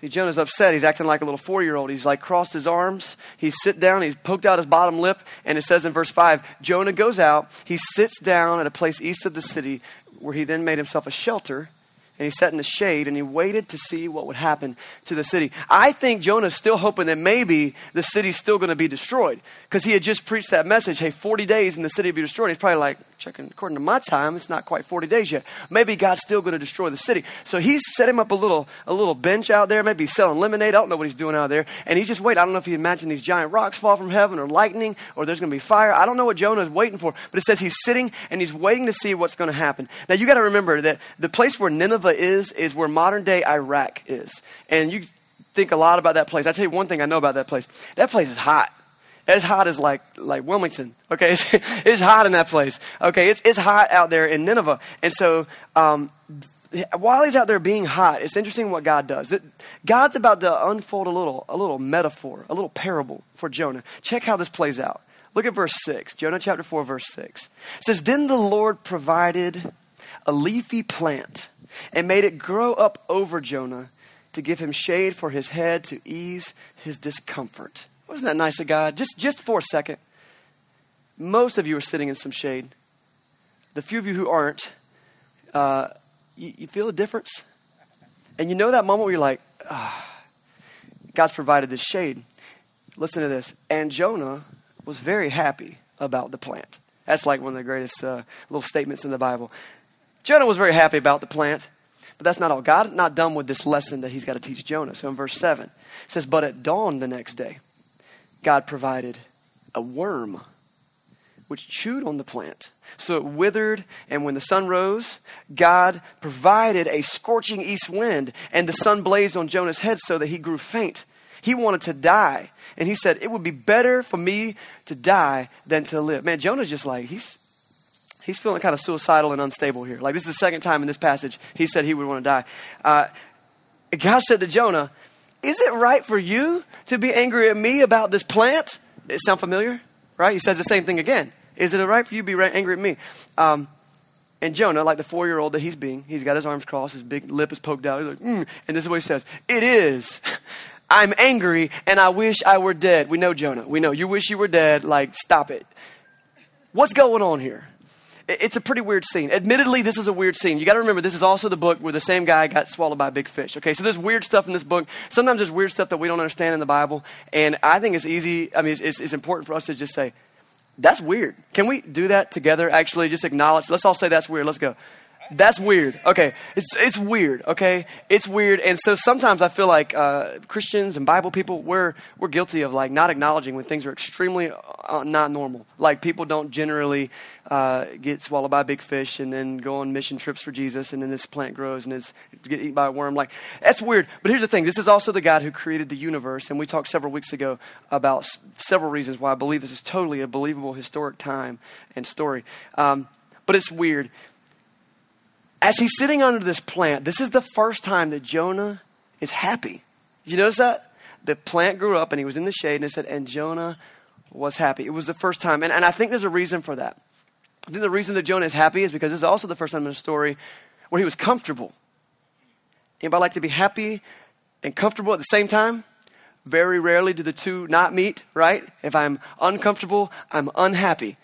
See, 0.00 0.08
Jonah's 0.08 0.38
upset. 0.38 0.74
He's 0.74 0.84
acting 0.84 1.06
like 1.06 1.22
a 1.22 1.24
little 1.24 1.38
four 1.38 1.62
year 1.62 1.76
old. 1.76 1.90
He's 1.90 2.04
like 2.04 2.20
crossed 2.20 2.52
his 2.52 2.66
arms. 2.66 3.16
He's 3.36 3.56
sit 3.62 3.80
down. 3.80 4.02
He's 4.02 4.14
poked 4.14 4.44
out 4.44 4.58
his 4.58 4.66
bottom 4.66 4.98
lip. 4.98 5.20
And 5.44 5.56
it 5.56 5.62
says 5.62 5.86
in 5.86 5.92
verse 5.92 6.10
5 6.10 6.60
Jonah 6.60 6.92
goes 6.92 7.18
out. 7.18 7.50
He 7.64 7.78
sits 7.78 8.20
down 8.20 8.60
at 8.60 8.66
a 8.66 8.70
place 8.70 9.00
east 9.00 9.24
of 9.24 9.34
the 9.34 9.42
city 9.42 9.80
where 10.20 10.34
he 10.34 10.44
then 10.44 10.64
made 10.64 10.78
himself 10.78 11.06
a 11.06 11.10
shelter 11.10 11.70
and 12.18 12.24
he 12.24 12.30
sat 12.30 12.52
in 12.52 12.56
the 12.56 12.62
shade 12.62 13.08
and 13.08 13.16
he 13.16 13.22
waited 13.22 13.68
to 13.70 13.78
see 13.78 14.08
what 14.08 14.26
would 14.26 14.36
happen 14.36 14.76
to 15.04 15.14
the 15.14 15.24
city. 15.24 15.52
I 15.68 15.92
think 15.92 16.22
Jonah's 16.22 16.54
still 16.54 16.78
hoping 16.78 17.06
that 17.06 17.18
maybe 17.18 17.74
the 17.92 18.02
city's 18.02 18.36
still 18.36 18.58
going 18.58 18.70
to 18.70 18.76
be 18.76 18.88
destroyed 18.88 19.40
because 19.68 19.84
he 19.84 19.92
had 19.92 20.02
just 20.02 20.24
preached 20.24 20.50
that 20.50 20.64
message 20.64 21.00
hey, 21.00 21.10
40 21.10 21.44
days 21.44 21.76
and 21.76 21.84
the 21.84 21.88
city 21.88 22.10
will 22.10 22.16
be 22.16 22.22
destroyed. 22.22 22.50
He's 22.50 22.58
probably 22.58 22.78
like, 22.78 22.98
checking, 23.18 23.46
according 23.46 23.76
to 23.76 23.82
my 23.82 23.98
time, 23.98 24.36
it's 24.36 24.48
not 24.48 24.64
quite 24.64 24.84
40 24.84 25.06
days 25.08 25.32
yet. 25.32 25.44
Maybe 25.70 25.96
God's 25.96 26.20
still 26.20 26.40
going 26.40 26.52
to 26.52 26.58
destroy 26.58 26.88
the 26.90 26.96
city. 26.96 27.24
So 27.44 27.58
he's 27.58 27.82
set 27.94 28.08
him 28.08 28.20
up 28.20 28.30
a 28.30 28.34
little, 28.34 28.68
a 28.86 28.94
little 28.94 29.14
bench 29.14 29.50
out 29.50 29.68
there. 29.68 29.82
Maybe 29.82 30.04
he's 30.04 30.12
selling 30.12 30.38
lemonade. 30.38 30.68
I 30.68 30.78
don't 30.78 30.88
know 30.88 30.96
what 30.96 31.06
he's 31.06 31.14
doing 31.14 31.34
out 31.34 31.48
there. 31.48 31.66
And 31.84 31.98
he's 31.98 32.06
just 32.06 32.20
waiting. 32.20 32.40
I 32.40 32.44
don't 32.44 32.52
know 32.52 32.58
if 32.58 32.66
he 32.66 32.74
imagined 32.74 33.10
these 33.10 33.22
giant 33.22 33.52
rocks 33.52 33.78
fall 33.78 33.96
from 33.96 34.10
heaven 34.10 34.38
or 34.38 34.46
lightning 34.46 34.94
or 35.16 35.26
there's 35.26 35.40
going 35.40 35.50
to 35.50 35.54
be 35.54 35.60
fire. 35.60 35.92
I 35.92 36.06
don't 36.06 36.16
know 36.16 36.26
what 36.26 36.36
Jonah 36.36 36.60
is 36.60 36.70
waiting 36.70 36.98
for. 36.98 37.14
But 37.32 37.38
it 37.38 37.42
says 37.42 37.58
he's 37.58 37.76
sitting 37.82 38.12
and 38.30 38.40
he's 38.40 38.54
waiting 38.54 38.86
to 38.86 38.92
see 38.92 39.14
what's 39.14 39.34
going 39.34 39.50
to 39.50 39.56
happen. 39.56 39.88
Now, 40.08 40.14
you 40.14 40.26
got 40.26 40.34
to 40.34 40.42
remember 40.42 40.80
that 40.82 41.00
the 41.18 41.28
place 41.28 41.58
where 41.58 41.70
Nineveh 41.70 42.16
is, 42.16 42.52
is 42.52 42.74
where 42.74 42.88
modern 42.88 43.24
day 43.24 43.44
Iraq 43.44 44.02
is. 44.06 44.42
And 44.68 44.92
you 44.92 45.02
think 45.54 45.72
a 45.72 45.76
lot 45.76 45.98
about 45.98 46.14
that 46.14 46.28
place. 46.28 46.46
I 46.46 46.52
tell 46.52 46.64
you 46.64 46.70
one 46.70 46.86
thing 46.86 47.00
I 47.00 47.06
know 47.06 47.16
about 47.16 47.34
that 47.34 47.48
place. 47.48 47.66
That 47.96 48.10
place 48.10 48.30
is 48.30 48.36
hot. 48.36 48.70
It's 49.28 49.44
hot 49.44 49.66
as 49.66 49.78
like 49.78 50.02
like 50.16 50.44
Wilmington. 50.44 50.94
Okay, 51.10 51.32
it's, 51.32 51.44
it's 51.52 52.00
hot 52.00 52.26
in 52.26 52.32
that 52.32 52.48
place. 52.48 52.78
Okay, 53.00 53.28
it's 53.28 53.42
it's 53.44 53.58
hot 53.58 53.90
out 53.90 54.10
there 54.10 54.26
in 54.26 54.44
Nineveh, 54.44 54.78
and 55.02 55.12
so 55.12 55.46
um, 55.74 56.10
while 56.96 57.24
he's 57.24 57.36
out 57.36 57.46
there 57.46 57.58
being 57.58 57.84
hot, 57.84 58.22
it's 58.22 58.36
interesting 58.36 58.70
what 58.70 58.84
God 58.84 59.06
does. 59.06 59.34
God's 59.84 60.16
about 60.16 60.40
to 60.40 60.68
unfold 60.68 61.06
a 61.06 61.10
little 61.10 61.44
a 61.48 61.56
little 61.56 61.78
metaphor, 61.78 62.44
a 62.48 62.54
little 62.54 62.70
parable 62.70 63.24
for 63.34 63.48
Jonah. 63.48 63.82
Check 64.00 64.22
how 64.22 64.36
this 64.36 64.48
plays 64.48 64.78
out. 64.78 65.00
Look 65.34 65.44
at 65.44 65.54
verse 65.54 65.74
six, 65.84 66.14
Jonah 66.14 66.38
chapter 66.38 66.62
four, 66.62 66.84
verse 66.84 67.06
six. 67.06 67.48
It 67.78 67.84
says, 67.84 68.02
"Then 68.02 68.28
the 68.28 68.36
Lord 68.36 68.84
provided 68.84 69.72
a 70.24 70.32
leafy 70.32 70.82
plant 70.82 71.48
and 71.92 72.06
made 72.06 72.24
it 72.24 72.38
grow 72.38 72.74
up 72.74 72.98
over 73.08 73.40
Jonah." 73.40 73.88
To 74.32 74.42
give 74.42 74.58
him 74.58 74.70
shade 74.70 75.16
for 75.16 75.30
his 75.30 75.48
head 75.48 75.82
to 75.84 75.98
ease 76.04 76.52
his 76.84 76.98
discomfort. 76.98 77.86
Wasn't 78.08 78.24
that 78.24 78.36
nice 78.36 78.60
of 78.60 78.66
God? 78.66 78.96
Just, 78.96 79.18
just 79.18 79.42
for 79.42 79.58
a 79.58 79.62
second. 79.62 79.98
Most 81.18 81.58
of 81.58 81.66
you 81.66 81.76
are 81.76 81.80
sitting 81.80 82.08
in 82.08 82.14
some 82.14 82.30
shade. 82.30 82.68
The 83.74 83.82
few 83.82 83.98
of 83.98 84.06
you 84.06 84.14
who 84.14 84.28
aren't, 84.28 84.72
uh, 85.54 85.88
you, 86.36 86.52
you, 86.58 86.66
feel 86.66 86.88
a 86.88 86.92
difference. 86.92 87.42
And 88.38 88.48
you 88.48 88.54
know 88.54 88.70
that 88.70 88.84
moment 88.84 89.04
where 89.04 89.12
you're 89.12 89.20
like, 89.20 89.40
ah, 89.68 90.18
God's 91.14 91.32
provided 91.32 91.70
this 91.70 91.82
shade. 91.82 92.22
Listen 92.96 93.22
to 93.22 93.28
this. 93.28 93.54
And 93.70 93.90
Jonah 93.90 94.44
was 94.84 94.98
very 94.98 95.30
happy 95.30 95.78
about 95.98 96.30
the 96.30 96.38
plant. 96.38 96.78
That's 97.06 97.26
like 97.26 97.40
one 97.40 97.52
of 97.52 97.56
the 97.56 97.64
greatest 97.64 98.02
uh, 98.04 98.22
little 98.50 98.62
statements 98.62 99.04
in 99.04 99.10
the 99.10 99.18
Bible. 99.18 99.50
Jonah 100.22 100.46
was 100.46 100.56
very 100.56 100.72
happy 100.72 100.96
about 100.96 101.20
the 101.20 101.26
plant, 101.26 101.68
but 102.18 102.24
that's 102.24 102.40
not 102.40 102.50
all. 102.50 102.60
God 102.60 102.92
not 102.92 103.14
done 103.14 103.34
with 103.34 103.46
this 103.46 103.64
lesson 103.64 104.00
that 104.00 104.10
he's 104.10 104.24
got 104.24 104.34
to 104.34 104.40
teach 104.40 104.64
Jonah. 104.64 104.94
So 104.94 105.08
in 105.08 105.14
verse 105.14 105.34
7, 105.34 105.66
it 105.66 105.70
says, 106.08 106.26
But 106.26 106.44
at 106.44 106.62
dawn 106.62 106.98
the 106.98 107.08
next 107.08 107.34
day, 107.34 107.60
God 108.46 108.68
provided 108.68 109.18
a 109.74 109.80
worm 109.80 110.40
which 111.48 111.66
chewed 111.66 112.06
on 112.06 112.16
the 112.16 112.22
plant. 112.22 112.70
So 112.96 113.16
it 113.16 113.24
withered, 113.24 113.82
and 114.08 114.24
when 114.24 114.34
the 114.34 114.40
sun 114.40 114.68
rose, 114.68 115.18
God 115.52 116.00
provided 116.20 116.86
a 116.86 117.02
scorching 117.02 117.60
east 117.60 117.90
wind, 117.90 118.32
and 118.52 118.68
the 118.68 118.72
sun 118.72 119.02
blazed 119.02 119.36
on 119.36 119.48
Jonah's 119.48 119.80
head 119.80 119.98
so 119.98 120.16
that 120.18 120.28
he 120.28 120.38
grew 120.38 120.58
faint. 120.58 121.04
He 121.42 121.56
wanted 121.56 121.80
to 121.82 121.92
die. 121.92 122.52
And 122.76 122.86
he 122.86 122.94
said, 122.94 123.18
It 123.20 123.32
would 123.32 123.42
be 123.42 123.50
better 123.50 124.04
for 124.04 124.16
me 124.16 124.54
to 124.84 124.94
die 124.94 125.48
than 125.66 125.82
to 125.86 126.00
live. 126.00 126.24
Man, 126.24 126.38
Jonah's 126.38 126.70
just 126.70 126.86
like, 126.86 127.06
he's 127.06 127.38
he's 128.22 128.38
feeling 128.38 128.60
kind 128.60 128.74
of 128.74 128.80
suicidal 128.80 129.32
and 129.32 129.40
unstable 129.40 129.82
here. 129.82 129.98
Like, 129.98 130.14
this 130.14 130.22
is 130.22 130.28
the 130.28 130.34
second 130.34 130.60
time 130.60 130.84
in 130.84 130.86
this 130.86 130.96
passage 130.96 131.40
he 131.54 131.66
said 131.66 131.84
he 131.84 131.94
would 131.94 132.06
want 132.06 132.22
to 132.22 132.30
die. 132.30 132.44
Uh, 132.84 133.08
God 133.98 134.22
said 134.22 134.38
to 134.38 134.46
Jonah, 134.46 134.92
Is 135.46 135.60
it 135.60 135.72
right 135.72 136.04
for 136.04 136.18
you 136.18 136.64
to 136.86 136.98
be 136.98 137.14
angry 137.14 137.48
at 137.48 137.56
me 137.56 137.82
about 137.82 138.10
this 138.10 138.24
plant? 138.24 138.80
It 139.08 139.20
sound 139.24 139.38
familiar? 139.38 139.80
Right? 140.16 140.32
He 140.32 140.40
says 140.40 140.58
the 140.58 140.64
same 140.64 140.82
thing 140.82 140.98
again. 140.98 141.30
Is 141.54 141.72
it 141.72 141.82
right 141.84 142.04
for 142.04 142.14
you 142.16 142.22
to 142.22 142.36
be 142.36 142.42
angry 142.42 142.72
at 142.72 142.80
me? 142.80 142.96
Um, 143.38 143.68
and 144.42 144.56
Jonah, 144.56 144.82
like 144.82 144.96
the 144.96 145.04
four 145.04 145.28
year 145.28 145.38
old 145.38 145.52
that 145.52 145.60
he's 145.60 145.76
being, 145.76 146.04
he's 146.08 146.24
got 146.24 146.34
his 146.34 146.46
arms 146.46 146.64
crossed, 146.64 146.94
his 146.94 147.04
big 147.04 147.30
lip 147.30 147.52
is 147.52 147.60
poked 147.60 147.86
out. 147.86 148.00
He's 148.00 148.08
like, 148.08 148.18
mm, 148.18 148.48
and 148.66 148.76
this 148.76 148.84
is 148.84 148.88
what 148.88 148.96
he 148.96 149.02
says 149.02 149.24
It 149.48 149.62
is. 149.62 150.20
I'm 150.90 151.14
angry 151.16 151.70
and 151.86 152.00
I 152.00 152.08
wish 152.08 152.42
I 152.44 152.58
were 152.58 152.74
dead. 152.74 153.08
We 153.08 153.16
know 153.16 153.32
Jonah. 153.32 153.66
We 153.66 153.78
know 153.78 153.92
you 153.92 154.08
wish 154.08 154.30
you 154.30 154.38
were 154.38 154.48
dead. 154.48 154.82
Like, 154.82 155.14
stop 155.14 155.52
it. 155.52 155.64
What's 156.72 156.92
going 156.92 157.22
on 157.22 157.38
here? 157.38 157.68
It's 158.28 158.56
a 158.56 158.60
pretty 158.60 158.80
weird 158.80 159.04
scene. 159.04 159.30
Admittedly, 159.30 159.82
this 159.82 159.98
is 159.98 160.08
a 160.08 160.12
weird 160.12 160.34
scene. 160.34 160.58
You 160.58 160.66
got 160.66 160.72
to 160.72 160.80
remember, 160.80 161.00
this 161.00 161.14
is 161.14 161.22
also 161.22 161.48
the 161.48 161.56
book 161.56 161.78
where 161.78 161.92
the 161.92 162.00
same 162.00 162.24
guy 162.24 162.48
got 162.48 162.68
swallowed 162.68 162.98
by 162.98 163.08
a 163.08 163.12
big 163.12 163.28
fish. 163.28 163.56
Okay, 163.56 163.72
so 163.72 163.84
there's 163.84 163.96
weird 163.96 164.24
stuff 164.24 164.48
in 164.48 164.52
this 164.52 164.64
book. 164.64 164.88
Sometimes 165.10 165.38
there's 165.38 165.50
weird 165.50 165.70
stuff 165.70 165.90
that 165.90 165.98
we 165.98 166.08
don't 166.08 166.18
understand 166.18 166.52
in 166.52 166.58
the 166.58 166.66
Bible, 166.66 167.04
and 167.32 167.56
I 167.62 167.78
think 167.78 167.94
it's 167.94 168.06
easy. 168.06 168.54
I 168.54 168.62
mean, 168.62 168.72
it's, 168.72 168.80
it's, 168.80 169.00
it's 169.00 169.12
important 169.12 169.46
for 169.46 169.54
us 169.54 169.66
to 169.66 169.74
just 169.74 169.94
say, 169.94 170.12
"That's 170.76 171.00
weird." 171.00 171.36
Can 171.52 171.68
we 171.68 171.82
do 171.82 172.08
that 172.08 172.32
together? 172.32 172.68
Actually, 172.68 173.08
just 173.10 173.24
acknowledge. 173.24 173.70
Let's 173.70 173.84
all 173.84 173.94
say 173.94 174.08
that's 174.08 174.28
weird. 174.28 174.44
Let's 174.44 174.58
go. 174.58 174.74
That's 175.30 175.58
weird. 175.58 175.98
Okay, 176.06 176.34
it's 176.54 176.76
it's 176.76 176.96
weird. 176.96 177.42
Okay, 177.46 177.86
it's 178.08 178.28
weird, 178.28 178.60
and 178.60 178.78
so 178.78 178.94
sometimes 178.94 179.42
I 179.42 179.48
feel 179.48 179.66
like 179.66 179.94
uh, 179.94 180.38
Christians 180.46 180.96
and 180.96 181.04
Bible 181.04 181.30
people 181.30 181.62
we're 181.62 181.94
we're 182.16 182.28
guilty 182.28 182.62
of 182.62 182.72
like 182.72 182.90
not 182.90 183.10
acknowledging 183.10 183.54
when 183.54 183.64
things 183.64 183.86
are 183.86 183.92
extremely 183.92 184.50
uh, 184.50 185.04
not 185.04 185.30
normal. 185.30 185.66
Like 185.78 186.00
people 186.00 186.24
don't 186.24 186.50
generally 186.50 187.10
uh, 187.50 187.86
get 188.00 188.22
swallowed 188.22 188.50
by 188.50 188.60
a 188.60 188.64
big 188.64 188.80
fish 188.80 189.18
and 189.18 189.32
then 189.32 189.56
go 189.56 189.76
on 189.76 189.92
mission 189.92 190.18
trips 190.18 190.42
for 190.42 190.52
Jesus, 190.52 190.92
and 190.92 191.02
then 191.02 191.10
this 191.10 191.26
plant 191.26 191.54
grows 191.54 191.84
and 191.84 191.92
it's 191.92 192.12
get 192.42 192.60
eaten 192.60 192.74
by 192.74 192.86
a 192.86 192.92
worm. 192.92 193.14
Like 193.14 193.30
that's 193.60 193.82
weird. 193.82 194.06
But 194.22 194.30
here's 194.30 194.42
the 194.42 194.48
thing: 194.48 194.64
this 194.64 194.78
is 194.78 194.88
also 194.88 195.12
the 195.12 195.20
God 195.20 195.42
who 195.42 195.50
created 195.50 195.88
the 195.88 195.96
universe, 195.96 196.50
and 196.50 196.58
we 196.58 196.66
talked 196.66 196.88
several 196.88 197.12
weeks 197.12 197.32
ago 197.32 197.58
about 197.90 198.24
s- 198.24 198.38
several 198.56 198.90
reasons 198.90 199.18
why 199.18 199.32
I 199.32 199.34
believe 199.34 199.60
this 199.60 199.72
is 199.72 199.82
totally 199.82 200.20
a 200.20 200.26
believable 200.28 200.74
historic 200.74 201.18
time 201.18 201.58
and 201.96 202.06
story. 202.06 202.44
Um, 202.76 203.08
but 203.44 203.56
it's 203.56 203.70
weird 203.70 204.10
as 205.62 205.78
he's 205.78 205.96
sitting 205.98 206.22
under 206.22 206.44
this 206.44 206.60
plant, 206.60 207.04
this 207.04 207.20
is 207.20 207.30
the 207.30 207.40
first 207.40 207.82
time 207.82 208.10
that 208.10 208.22
Jonah 208.22 208.82
is 209.20 209.30
happy. 209.30 209.82
Did 210.24 210.32
you 210.32 210.36
notice 210.36 210.58
that? 210.58 210.92
The 211.24 211.36
plant 211.36 211.78
grew 211.78 211.96
up 211.96 212.12
and 212.12 212.18
he 212.18 212.24
was 212.24 212.36
in 212.36 212.44
the 212.44 212.52
shade, 212.52 212.76
and 212.76 212.84
it 212.84 212.90
said, 212.90 213.06
and 213.06 213.26
Jonah 213.26 213.78
was 214.32 214.58
happy. 214.58 214.84
It 214.84 214.90
was 214.90 215.06
the 215.06 215.14
first 215.14 215.40
time. 215.40 215.62
And, 215.62 215.72
and 215.72 215.84
I 215.84 215.90
think 215.90 216.10
there's 216.10 216.24
a 216.24 216.28
reason 216.28 216.62
for 216.62 216.76
that. 216.76 217.00
I 217.66 217.70
think 217.70 217.82
the 217.82 217.90
reason 217.90 218.14
that 218.14 218.22
Jonah 218.22 218.46
is 218.46 218.52
happy 218.52 218.84
is 218.84 218.92
because 218.92 219.10
this 219.10 219.20
is 219.20 219.24
also 219.24 219.48
the 219.48 219.56
first 219.56 219.72
time 219.72 219.82
in 219.82 219.88
the 219.88 219.94
story 219.94 220.36
where 220.88 221.00
he 221.00 221.04
was 221.04 221.16
comfortable. 221.16 221.72
Anybody 223.00 223.20
like 223.20 223.32
to 223.32 223.40
be 223.40 223.48
happy 223.48 224.02
and 224.62 224.74
comfortable 224.74 225.12
at 225.12 225.18
the 225.18 225.24
same 225.24 225.48
time? 225.48 225.84
Very 226.44 226.78
rarely 226.78 227.12
do 227.12 227.24
the 227.24 227.32
two 227.32 227.66
not 227.66 227.92
meet, 227.92 228.22
right? 228.34 228.64
If 228.84 228.94
I'm 228.94 229.18
uncomfortable, 229.40 230.12
I'm 230.30 230.48
unhappy. 230.54 231.16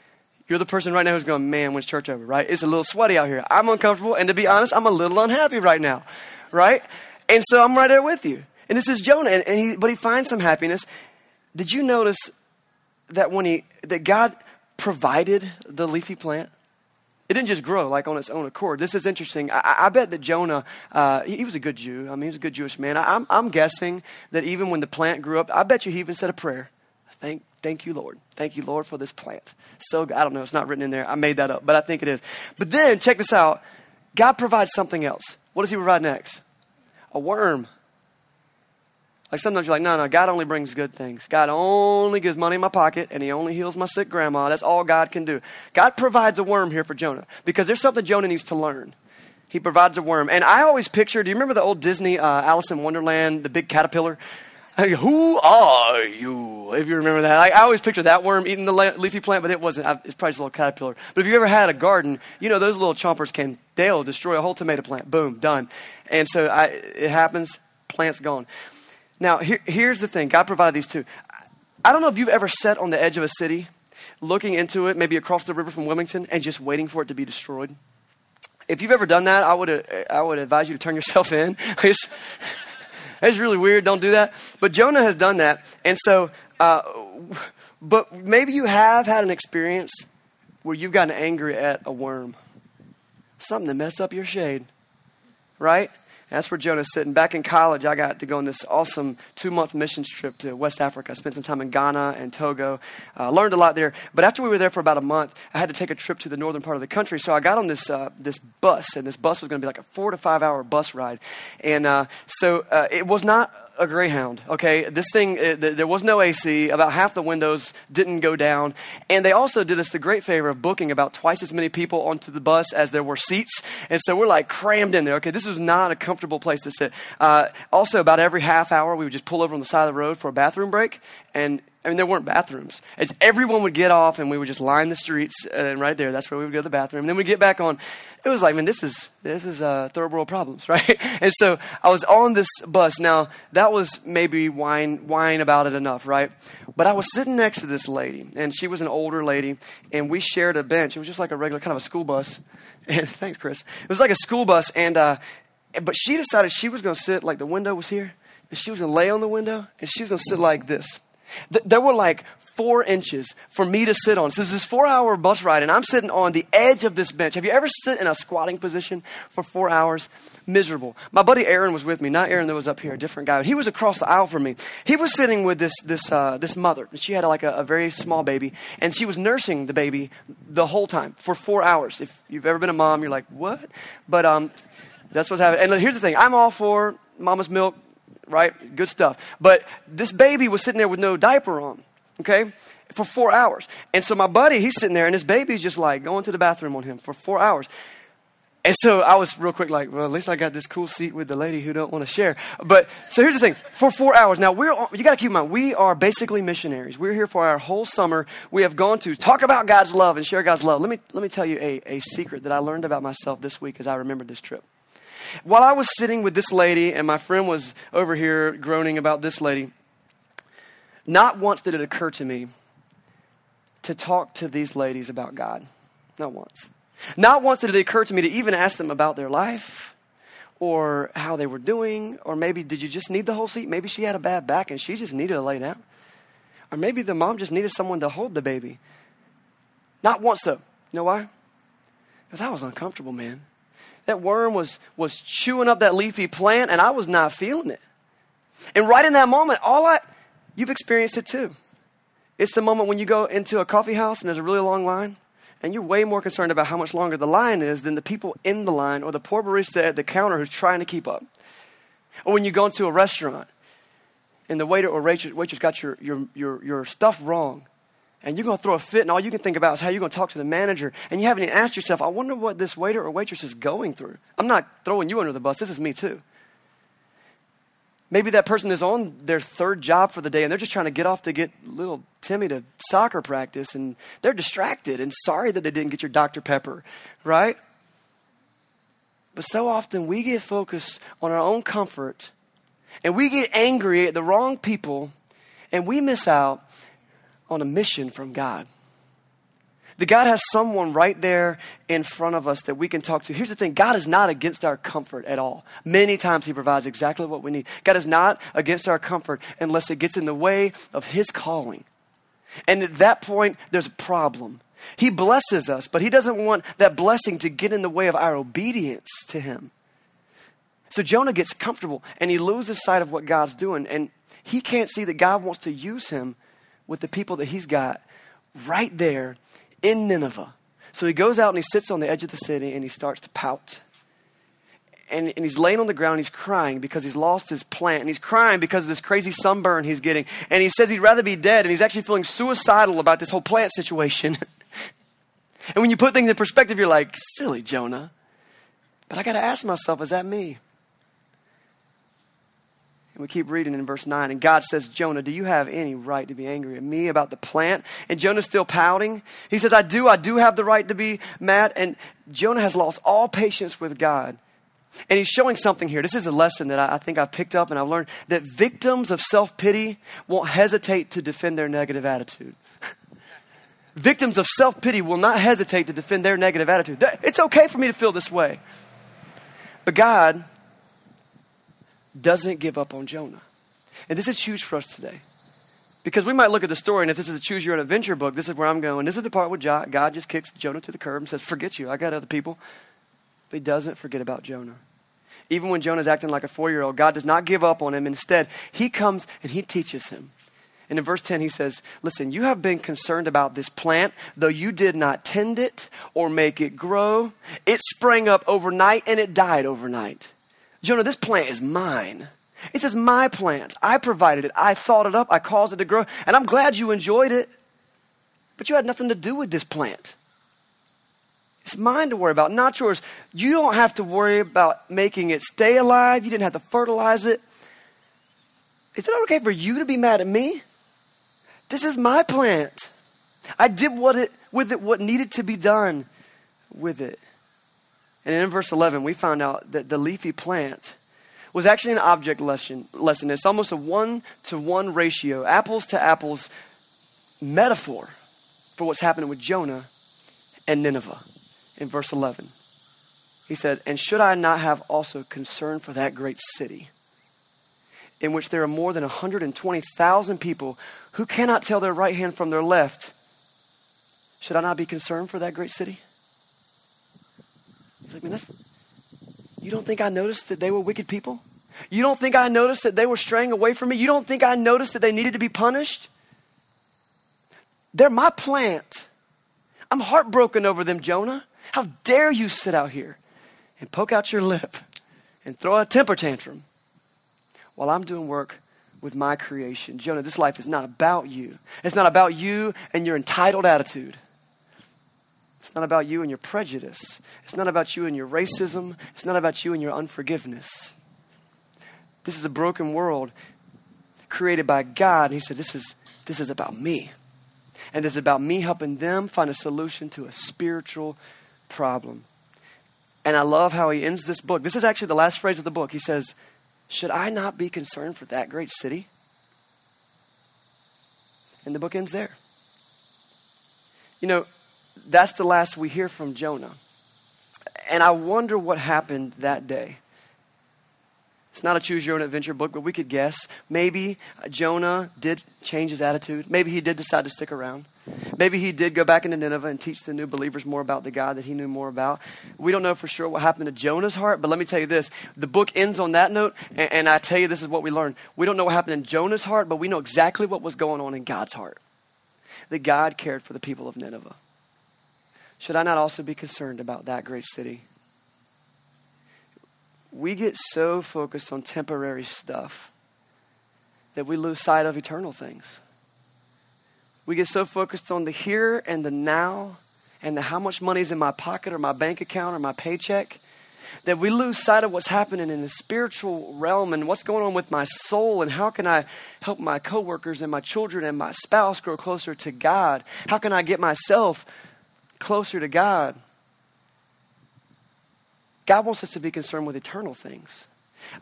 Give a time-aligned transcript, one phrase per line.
[0.49, 2.49] You're the person right now who's going, man, when's church over, right?
[2.49, 3.45] It's a little sweaty out here.
[3.51, 6.05] I'm uncomfortable, and to be honest, I'm a little unhappy right now,
[6.51, 6.83] right?
[7.29, 8.45] And so I'm right there with you.
[8.69, 10.87] And this is Jonah, and, he, but he finds some happiness.
[11.55, 12.31] Did you notice
[13.09, 14.35] that when he, that God
[14.77, 16.51] provided the leafy plant?
[17.29, 18.79] It didn't just grow like on its own accord.
[18.79, 19.51] This is interesting.
[19.51, 22.09] I, I bet that Jonah, uh, he, he, was a good Jew.
[22.11, 22.97] I mean, he was a good Jewish man.
[22.97, 26.01] I, I'm, I'm guessing that even when the plant grew up, I bet you he
[26.01, 26.71] even said a prayer
[27.23, 28.19] Thank, thank you, Lord.
[28.33, 29.55] Thank you, Lord, for this plant.
[29.91, 31.09] So, I don't know, it's not written in there.
[31.09, 32.21] I made that up, but I think it is.
[32.59, 33.63] But then, check this out
[34.15, 35.37] God provides something else.
[35.53, 36.43] What does He provide next?
[37.13, 37.67] A worm.
[39.31, 41.27] Like sometimes you're like, no, no, God only brings good things.
[41.27, 44.51] God only gives money in my pocket and He only heals my sick grandma.
[44.51, 45.41] That's all God can do.
[45.73, 48.95] God provides a worm here for Jonah because there's something Jonah needs to learn.
[49.49, 50.29] He provides a worm.
[50.31, 53.49] And I always picture, do you remember the old Disney uh, Alice in Wonderland, the
[53.49, 54.19] big caterpillar?
[54.79, 56.73] Who are you?
[56.73, 59.61] If you remember that, I, always picture that worm eating the leafy plant, but it
[59.61, 59.87] wasn't.
[60.05, 60.97] It's probably just a little caterpillar.
[61.15, 64.39] But if you ever had a garden, you know those little chompers can they'll destroy
[64.39, 65.11] a whole tomato plant.
[65.11, 65.69] Boom, done.
[66.11, 67.59] And so I, it happens.
[67.89, 68.47] Plant's gone.
[69.21, 70.29] Now here, here's the thing.
[70.29, 71.05] God provided these two.
[71.85, 73.69] I don't know if you've ever sat on the edge of a city,
[74.23, 77.15] looking into it, maybe across the river from Wilmington, and just waiting for it to
[77.15, 77.75] be destroyed.
[78.69, 81.31] If you've ever done that, I would uh, I would advise you to turn yourself
[81.31, 81.59] in.
[83.23, 83.85] That's really weird.
[83.85, 84.35] Don't do that.
[84.59, 85.65] But Jonah has done that.
[85.85, 86.83] And so, uh,
[87.81, 89.93] but maybe you have had an experience
[90.65, 92.35] where you've gotten angry at a worm,
[93.39, 94.65] something that messed up your shade,
[95.61, 95.93] right?
[96.33, 97.13] That's where Jonah's sitting.
[97.13, 100.57] Back in college, I got to go on this awesome two month missions trip to
[100.57, 101.11] West Africa.
[101.11, 102.81] I spent some time in Ghana and Togo.
[103.19, 103.93] Uh, learned a lot there.
[104.15, 106.19] But after we were there for about a month, I had to take a trip
[106.21, 107.21] to the northern part of the country.
[107.21, 109.67] So I got on this, uh, this bus, and this bus was going to be
[109.67, 111.19] like a four to five hour bus ride.
[111.61, 114.89] And uh, so uh, it was not a Greyhound, okay?
[114.89, 116.69] This thing, it, there was no AC.
[116.69, 118.75] About half the windows didn't go down.
[119.09, 122.03] And they also did us the great favor of booking about twice as many people
[122.03, 123.63] onto the bus as there were seats.
[123.89, 125.31] And so we're like crammed in there, okay?
[125.31, 126.93] This was not a comfortable place to sit.
[127.19, 129.95] Uh, also, about every half hour, we would just pull over on the side of
[129.95, 131.01] the road for a bathroom break.
[131.35, 132.81] And I mean, there weren't bathrooms.
[132.97, 136.13] It's, everyone would get off, and we would just line the streets, and right there,
[136.13, 137.01] that's where we would go to the bathroom.
[137.01, 137.77] And then we'd get back on.
[138.25, 140.97] It was like, man, this is this is uh, third world problems, right?
[141.21, 143.01] And so I was on this bus.
[143.01, 146.31] Now that was maybe whine whine about it enough, right?
[146.77, 149.59] But I was sitting next to this lady, and she was an older lady,
[149.91, 150.97] and we shared a bench.
[150.97, 152.39] It was just like a regular kind of a school bus.
[152.87, 153.65] And thanks, Chris.
[153.83, 155.17] It was like a school bus, and uh,
[155.83, 158.15] but she decided she was going to sit like the window was here,
[158.51, 160.39] and she was going to lay on the window, and she was going to sit
[160.39, 161.01] like this.
[161.53, 164.31] Th- there were like four inches for me to sit on.
[164.31, 167.13] So this is four hour bus ride, and I'm sitting on the edge of this
[167.13, 167.35] bench.
[167.35, 170.09] Have you ever sit in a squatting position for four hours?
[170.47, 170.97] Miserable.
[171.13, 173.43] My buddy Aaron was with me, not Aaron that was up here, a different guy.
[173.43, 174.57] He was across the aisle from me.
[174.85, 176.89] He was sitting with this, this, uh, this mother.
[176.95, 180.11] She had like a, a very small baby, and she was nursing the baby
[180.47, 182.01] the whole time for four hours.
[182.01, 183.61] If you've ever been a mom, you're like, what?
[184.09, 184.51] But um,
[185.11, 185.73] that's what's happening.
[185.73, 187.77] And here's the thing I'm all for mama's milk,
[188.33, 188.75] right?
[188.75, 189.19] Good stuff.
[189.41, 191.83] But this baby was sitting there with no diaper on,
[192.21, 192.53] okay,
[192.91, 193.69] for four hours.
[193.93, 196.39] And so my buddy, he's sitting there, and his baby's just like going to the
[196.39, 197.69] bathroom on him for four hours.
[198.65, 201.13] And so I was real quick like, well, at least I got this cool seat
[201.15, 202.37] with the lady who don't want to share.
[202.63, 204.39] But so here's the thing: for four hours.
[204.39, 206.97] Now we're you got to keep in mind we are basically missionaries.
[206.97, 208.25] We're here for our whole summer.
[208.53, 210.81] We have gone to talk about God's love and share God's love.
[210.81, 213.61] Let me let me tell you a, a secret that I learned about myself this
[213.61, 214.63] week as I remembered this trip.
[215.45, 219.23] While I was sitting with this lady and my friend was over here groaning about
[219.23, 219.71] this lady,
[221.07, 222.49] not once did it occur to me
[223.83, 225.67] to talk to these ladies about God.
[226.19, 226.71] Not once.
[227.17, 229.97] Not once did it occur to me to even ask them about their life
[230.61, 233.69] or how they were doing, or maybe did you just need the whole seat?
[233.69, 235.83] Maybe she had a bad back and she just needed to lay down.
[236.71, 238.79] Or maybe the mom just needed someone to hold the baby.
[240.03, 240.61] Not once though.
[240.93, 241.29] You know why?
[242.29, 243.43] Because I was uncomfortable, man.
[244.07, 247.81] That worm was, was chewing up that leafy plant, and I was not feeling it.
[248.75, 250.01] And right in that moment, all I,
[250.57, 251.55] you've experienced it too.
[252.39, 254.85] It's the moment when you go into a coffee house and there's a really long
[254.85, 255.17] line,
[255.63, 258.35] and you're way more concerned about how much longer the line is than the people
[258.43, 261.25] in the line or the poor barista at the counter who's trying to keep up.
[262.25, 263.49] Or when you go into a restaurant
[264.49, 267.67] and the waiter or waitress, got your, your, your, your stuff wrong,
[268.23, 269.89] and you're going to throw a fit, and all you can think about is how
[269.89, 272.35] you're going to talk to the manager, and you haven't even asked yourself, I wonder
[272.35, 274.19] what this waiter or waitress is going through.
[274.39, 276.21] I'm not throwing you under the bus, this is me too.
[278.13, 280.85] Maybe that person is on their third job for the day and they're just trying
[280.85, 285.51] to get off to get little Timmy to soccer practice and they're distracted and sorry
[285.51, 286.43] that they didn't get your Dr.
[286.43, 286.85] Pepper,
[287.25, 287.57] right?
[289.35, 292.33] But so often we get focused on our own comfort
[293.03, 295.11] and we get angry at the wrong people
[295.73, 296.63] and we miss out
[297.53, 298.67] on a mission from God.
[299.99, 303.33] That God has someone right there in front of us that we can talk to.
[303.33, 305.65] Here's the thing God is not against our comfort at all.
[305.85, 307.67] Many times He provides exactly what we need.
[307.85, 311.85] God is not against our comfort unless it gets in the way of His calling.
[312.67, 314.61] And at that point, there's a problem.
[314.97, 318.17] He blesses us, but He doesn't want that blessing to get in the way of
[318.17, 319.71] our obedience to Him.
[320.93, 323.87] So Jonah gets comfortable and he loses sight of what God's doing.
[323.87, 324.11] And
[324.43, 326.37] he can't see that God wants to use him
[326.87, 328.01] with the people that he's got
[328.67, 329.37] right there
[329.83, 330.55] in Nineveh.
[330.93, 332.89] So he goes out and he sits on the edge of the city and he
[332.89, 333.81] starts to pout.
[335.11, 338.09] And, and he's laying on the ground, he's crying because he's lost his plant, and
[338.09, 340.25] he's crying because of this crazy sunburn he's getting.
[340.49, 343.43] And he says he'd rather be dead, and he's actually feeling suicidal about this whole
[343.43, 344.39] plant situation.
[345.75, 348.11] and when you put things in perspective, you're like, silly Jonah.
[349.11, 350.57] But I got to ask myself, is that me?
[353.23, 354.33] We keep reading in verse 9.
[354.33, 357.31] And God says, Jonah, do you have any right to be angry at me about
[357.31, 357.85] the plant?
[358.09, 359.23] And Jonah's still pouting.
[359.49, 360.09] He says, I do.
[360.09, 361.73] I do have the right to be mad.
[361.77, 361.95] And
[362.33, 364.39] Jonah has lost all patience with God.
[365.09, 366.03] And he's showing something here.
[366.03, 369.13] This is a lesson that I, think I've picked up and I've learned that victims
[369.13, 372.57] of self pity won't hesitate to defend their negative attitude.
[373.95, 377.01] victims of self pity will not hesitate to defend their negative attitude.
[377.23, 378.59] It's okay for me to feel this way.
[379.85, 380.43] But God
[382.21, 383.41] doesn't give up on Jonah.
[384.09, 385.21] And this is huge for us today.
[386.05, 387.81] Because we might look at the story, and if this is a choose your own
[387.81, 389.07] adventure book, this is where I'm going.
[389.07, 391.79] This is the part where God just kicks Jonah to the curb and says, Forget
[391.79, 392.59] you, I got other people.
[393.51, 394.77] But he doesn't forget about Jonah.
[395.49, 397.95] Even when Jonah's acting like a four year old, God does not give up on
[397.95, 398.07] him.
[398.07, 400.31] Instead, he comes and he teaches him.
[400.91, 404.49] And in verse 10, he says, Listen, you have been concerned about this plant, though
[404.49, 407.33] you did not tend it or make it grow.
[407.65, 410.33] It sprang up overnight and it died overnight.
[410.83, 412.29] Jonah, this plant is mine.
[412.73, 413.75] It says, My plant.
[413.83, 414.53] I provided it.
[414.57, 415.29] I thought it up.
[415.31, 416.07] I caused it to grow.
[416.27, 417.49] And I'm glad you enjoyed it.
[418.57, 420.15] But you had nothing to do with this plant.
[421.63, 423.01] It's mine to worry about, not yours.
[423.33, 426.25] You don't have to worry about making it stay alive.
[426.25, 427.41] You didn't have to fertilize it.
[428.97, 430.63] Is it okay for you to be mad at me?
[431.69, 432.91] This is my plant.
[433.59, 436.05] I did what it, with it what needed to be done
[436.75, 437.19] with it.
[438.25, 440.95] And in verse 11, we found out that the leafy plant
[441.53, 442.87] was actually an object lesson.
[442.93, 443.31] lesson.
[443.31, 446.49] It's almost a one to one ratio, apples to apples
[447.41, 448.07] metaphor
[448.77, 449.85] for what's happening with Jonah
[450.67, 451.19] and Nineveh
[451.79, 452.47] in verse 11.
[453.49, 456.89] He said, And should I not have also concern for that great city,
[458.21, 460.79] in which there are more than 120,000 people
[461.13, 463.13] who cannot tell their right hand from their left?
[464.41, 465.99] Should I not be concerned for that great city?
[468.13, 471.41] He's like, man, that's, you don't think I noticed that they were wicked people?
[471.89, 473.97] You don't think I noticed that they were straying away from me?
[473.97, 476.09] You don't think I noticed that they needed to be punished?
[477.95, 479.07] They're my plant.
[479.91, 481.45] I'm heartbroken over them, Jonah.
[481.73, 483.17] How dare you sit out here
[483.81, 484.77] and poke out your lip
[485.45, 486.65] and throw a temper tantrum
[487.77, 488.57] while I'm doing work
[489.01, 489.97] with my creation?
[489.97, 491.57] Jonah, this life is not about you.
[491.83, 494.17] It's not about you and your entitled attitude.
[495.63, 497.21] It's not about you and your prejudice.
[497.45, 498.97] It's not about you and your racism.
[499.15, 500.93] It's not about you and your unforgiveness.
[502.25, 503.31] This is a broken world
[504.29, 505.27] created by God.
[505.27, 505.95] And he said, This is,
[506.25, 507.13] this is about me.
[507.95, 511.17] And it's about me helping them find a solution to a spiritual
[511.69, 512.25] problem.
[513.25, 514.65] And I love how he ends this book.
[514.65, 515.93] This is actually the last phrase of the book.
[515.93, 516.35] He says,
[516.89, 519.07] Should I not be concerned for that great city?
[521.65, 522.31] And the book ends there.
[524.21, 524.45] You know,
[525.09, 526.73] that's the last we hear from Jonah.
[527.91, 529.97] And I wonder what happened that day.
[531.53, 533.47] It's not a choose your own adventure book, but we could guess.
[533.69, 534.17] Maybe
[534.49, 536.51] Jonah did change his attitude.
[536.51, 537.85] Maybe he did decide to stick around.
[538.39, 541.11] Maybe he did go back into Nineveh and teach the new believers more about the
[541.11, 542.21] God that he knew more about.
[542.59, 544.87] We don't know for sure what happened to Jonah's heart, but let me tell you
[544.87, 545.11] this.
[545.37, 547.91] The book ends on that note, and, and I tell you this is what we
[547.91, 548.17] learned.
[548.35, 551.01] We don't know what happened in Jonah's heart, but we know exactly what was going
[551.01, 551.79] on in God's heart.
[552.71, 554.35] That God cared for the people of Nineveh.
[555.63, 557.83] Should I not also be concerned about that great city?
[560.11, 562.91] We get so focused on temporary stuff
[564.17, 565.79] that we lose sight of eternal things.
[567.27, 569.77] We get so focused on the here and the now
[570.21, 572.73] and the how much money is in my pocket or my bank account or my
[572.73, 573.39] paycheck
[574.05, 577.55] that we lose sight of what's happening in the spiritual realm and what's going on
[577.55, 579.05] with my soul and how can I
[579.43, 583.05] help my coworkers and my children and my spouse grow closer to God?
[583.29, 584.45] How can I get myself
[585.23, 586.17] closer to God.
[588.67, 590.67] God wants us to be concerned with eternal things.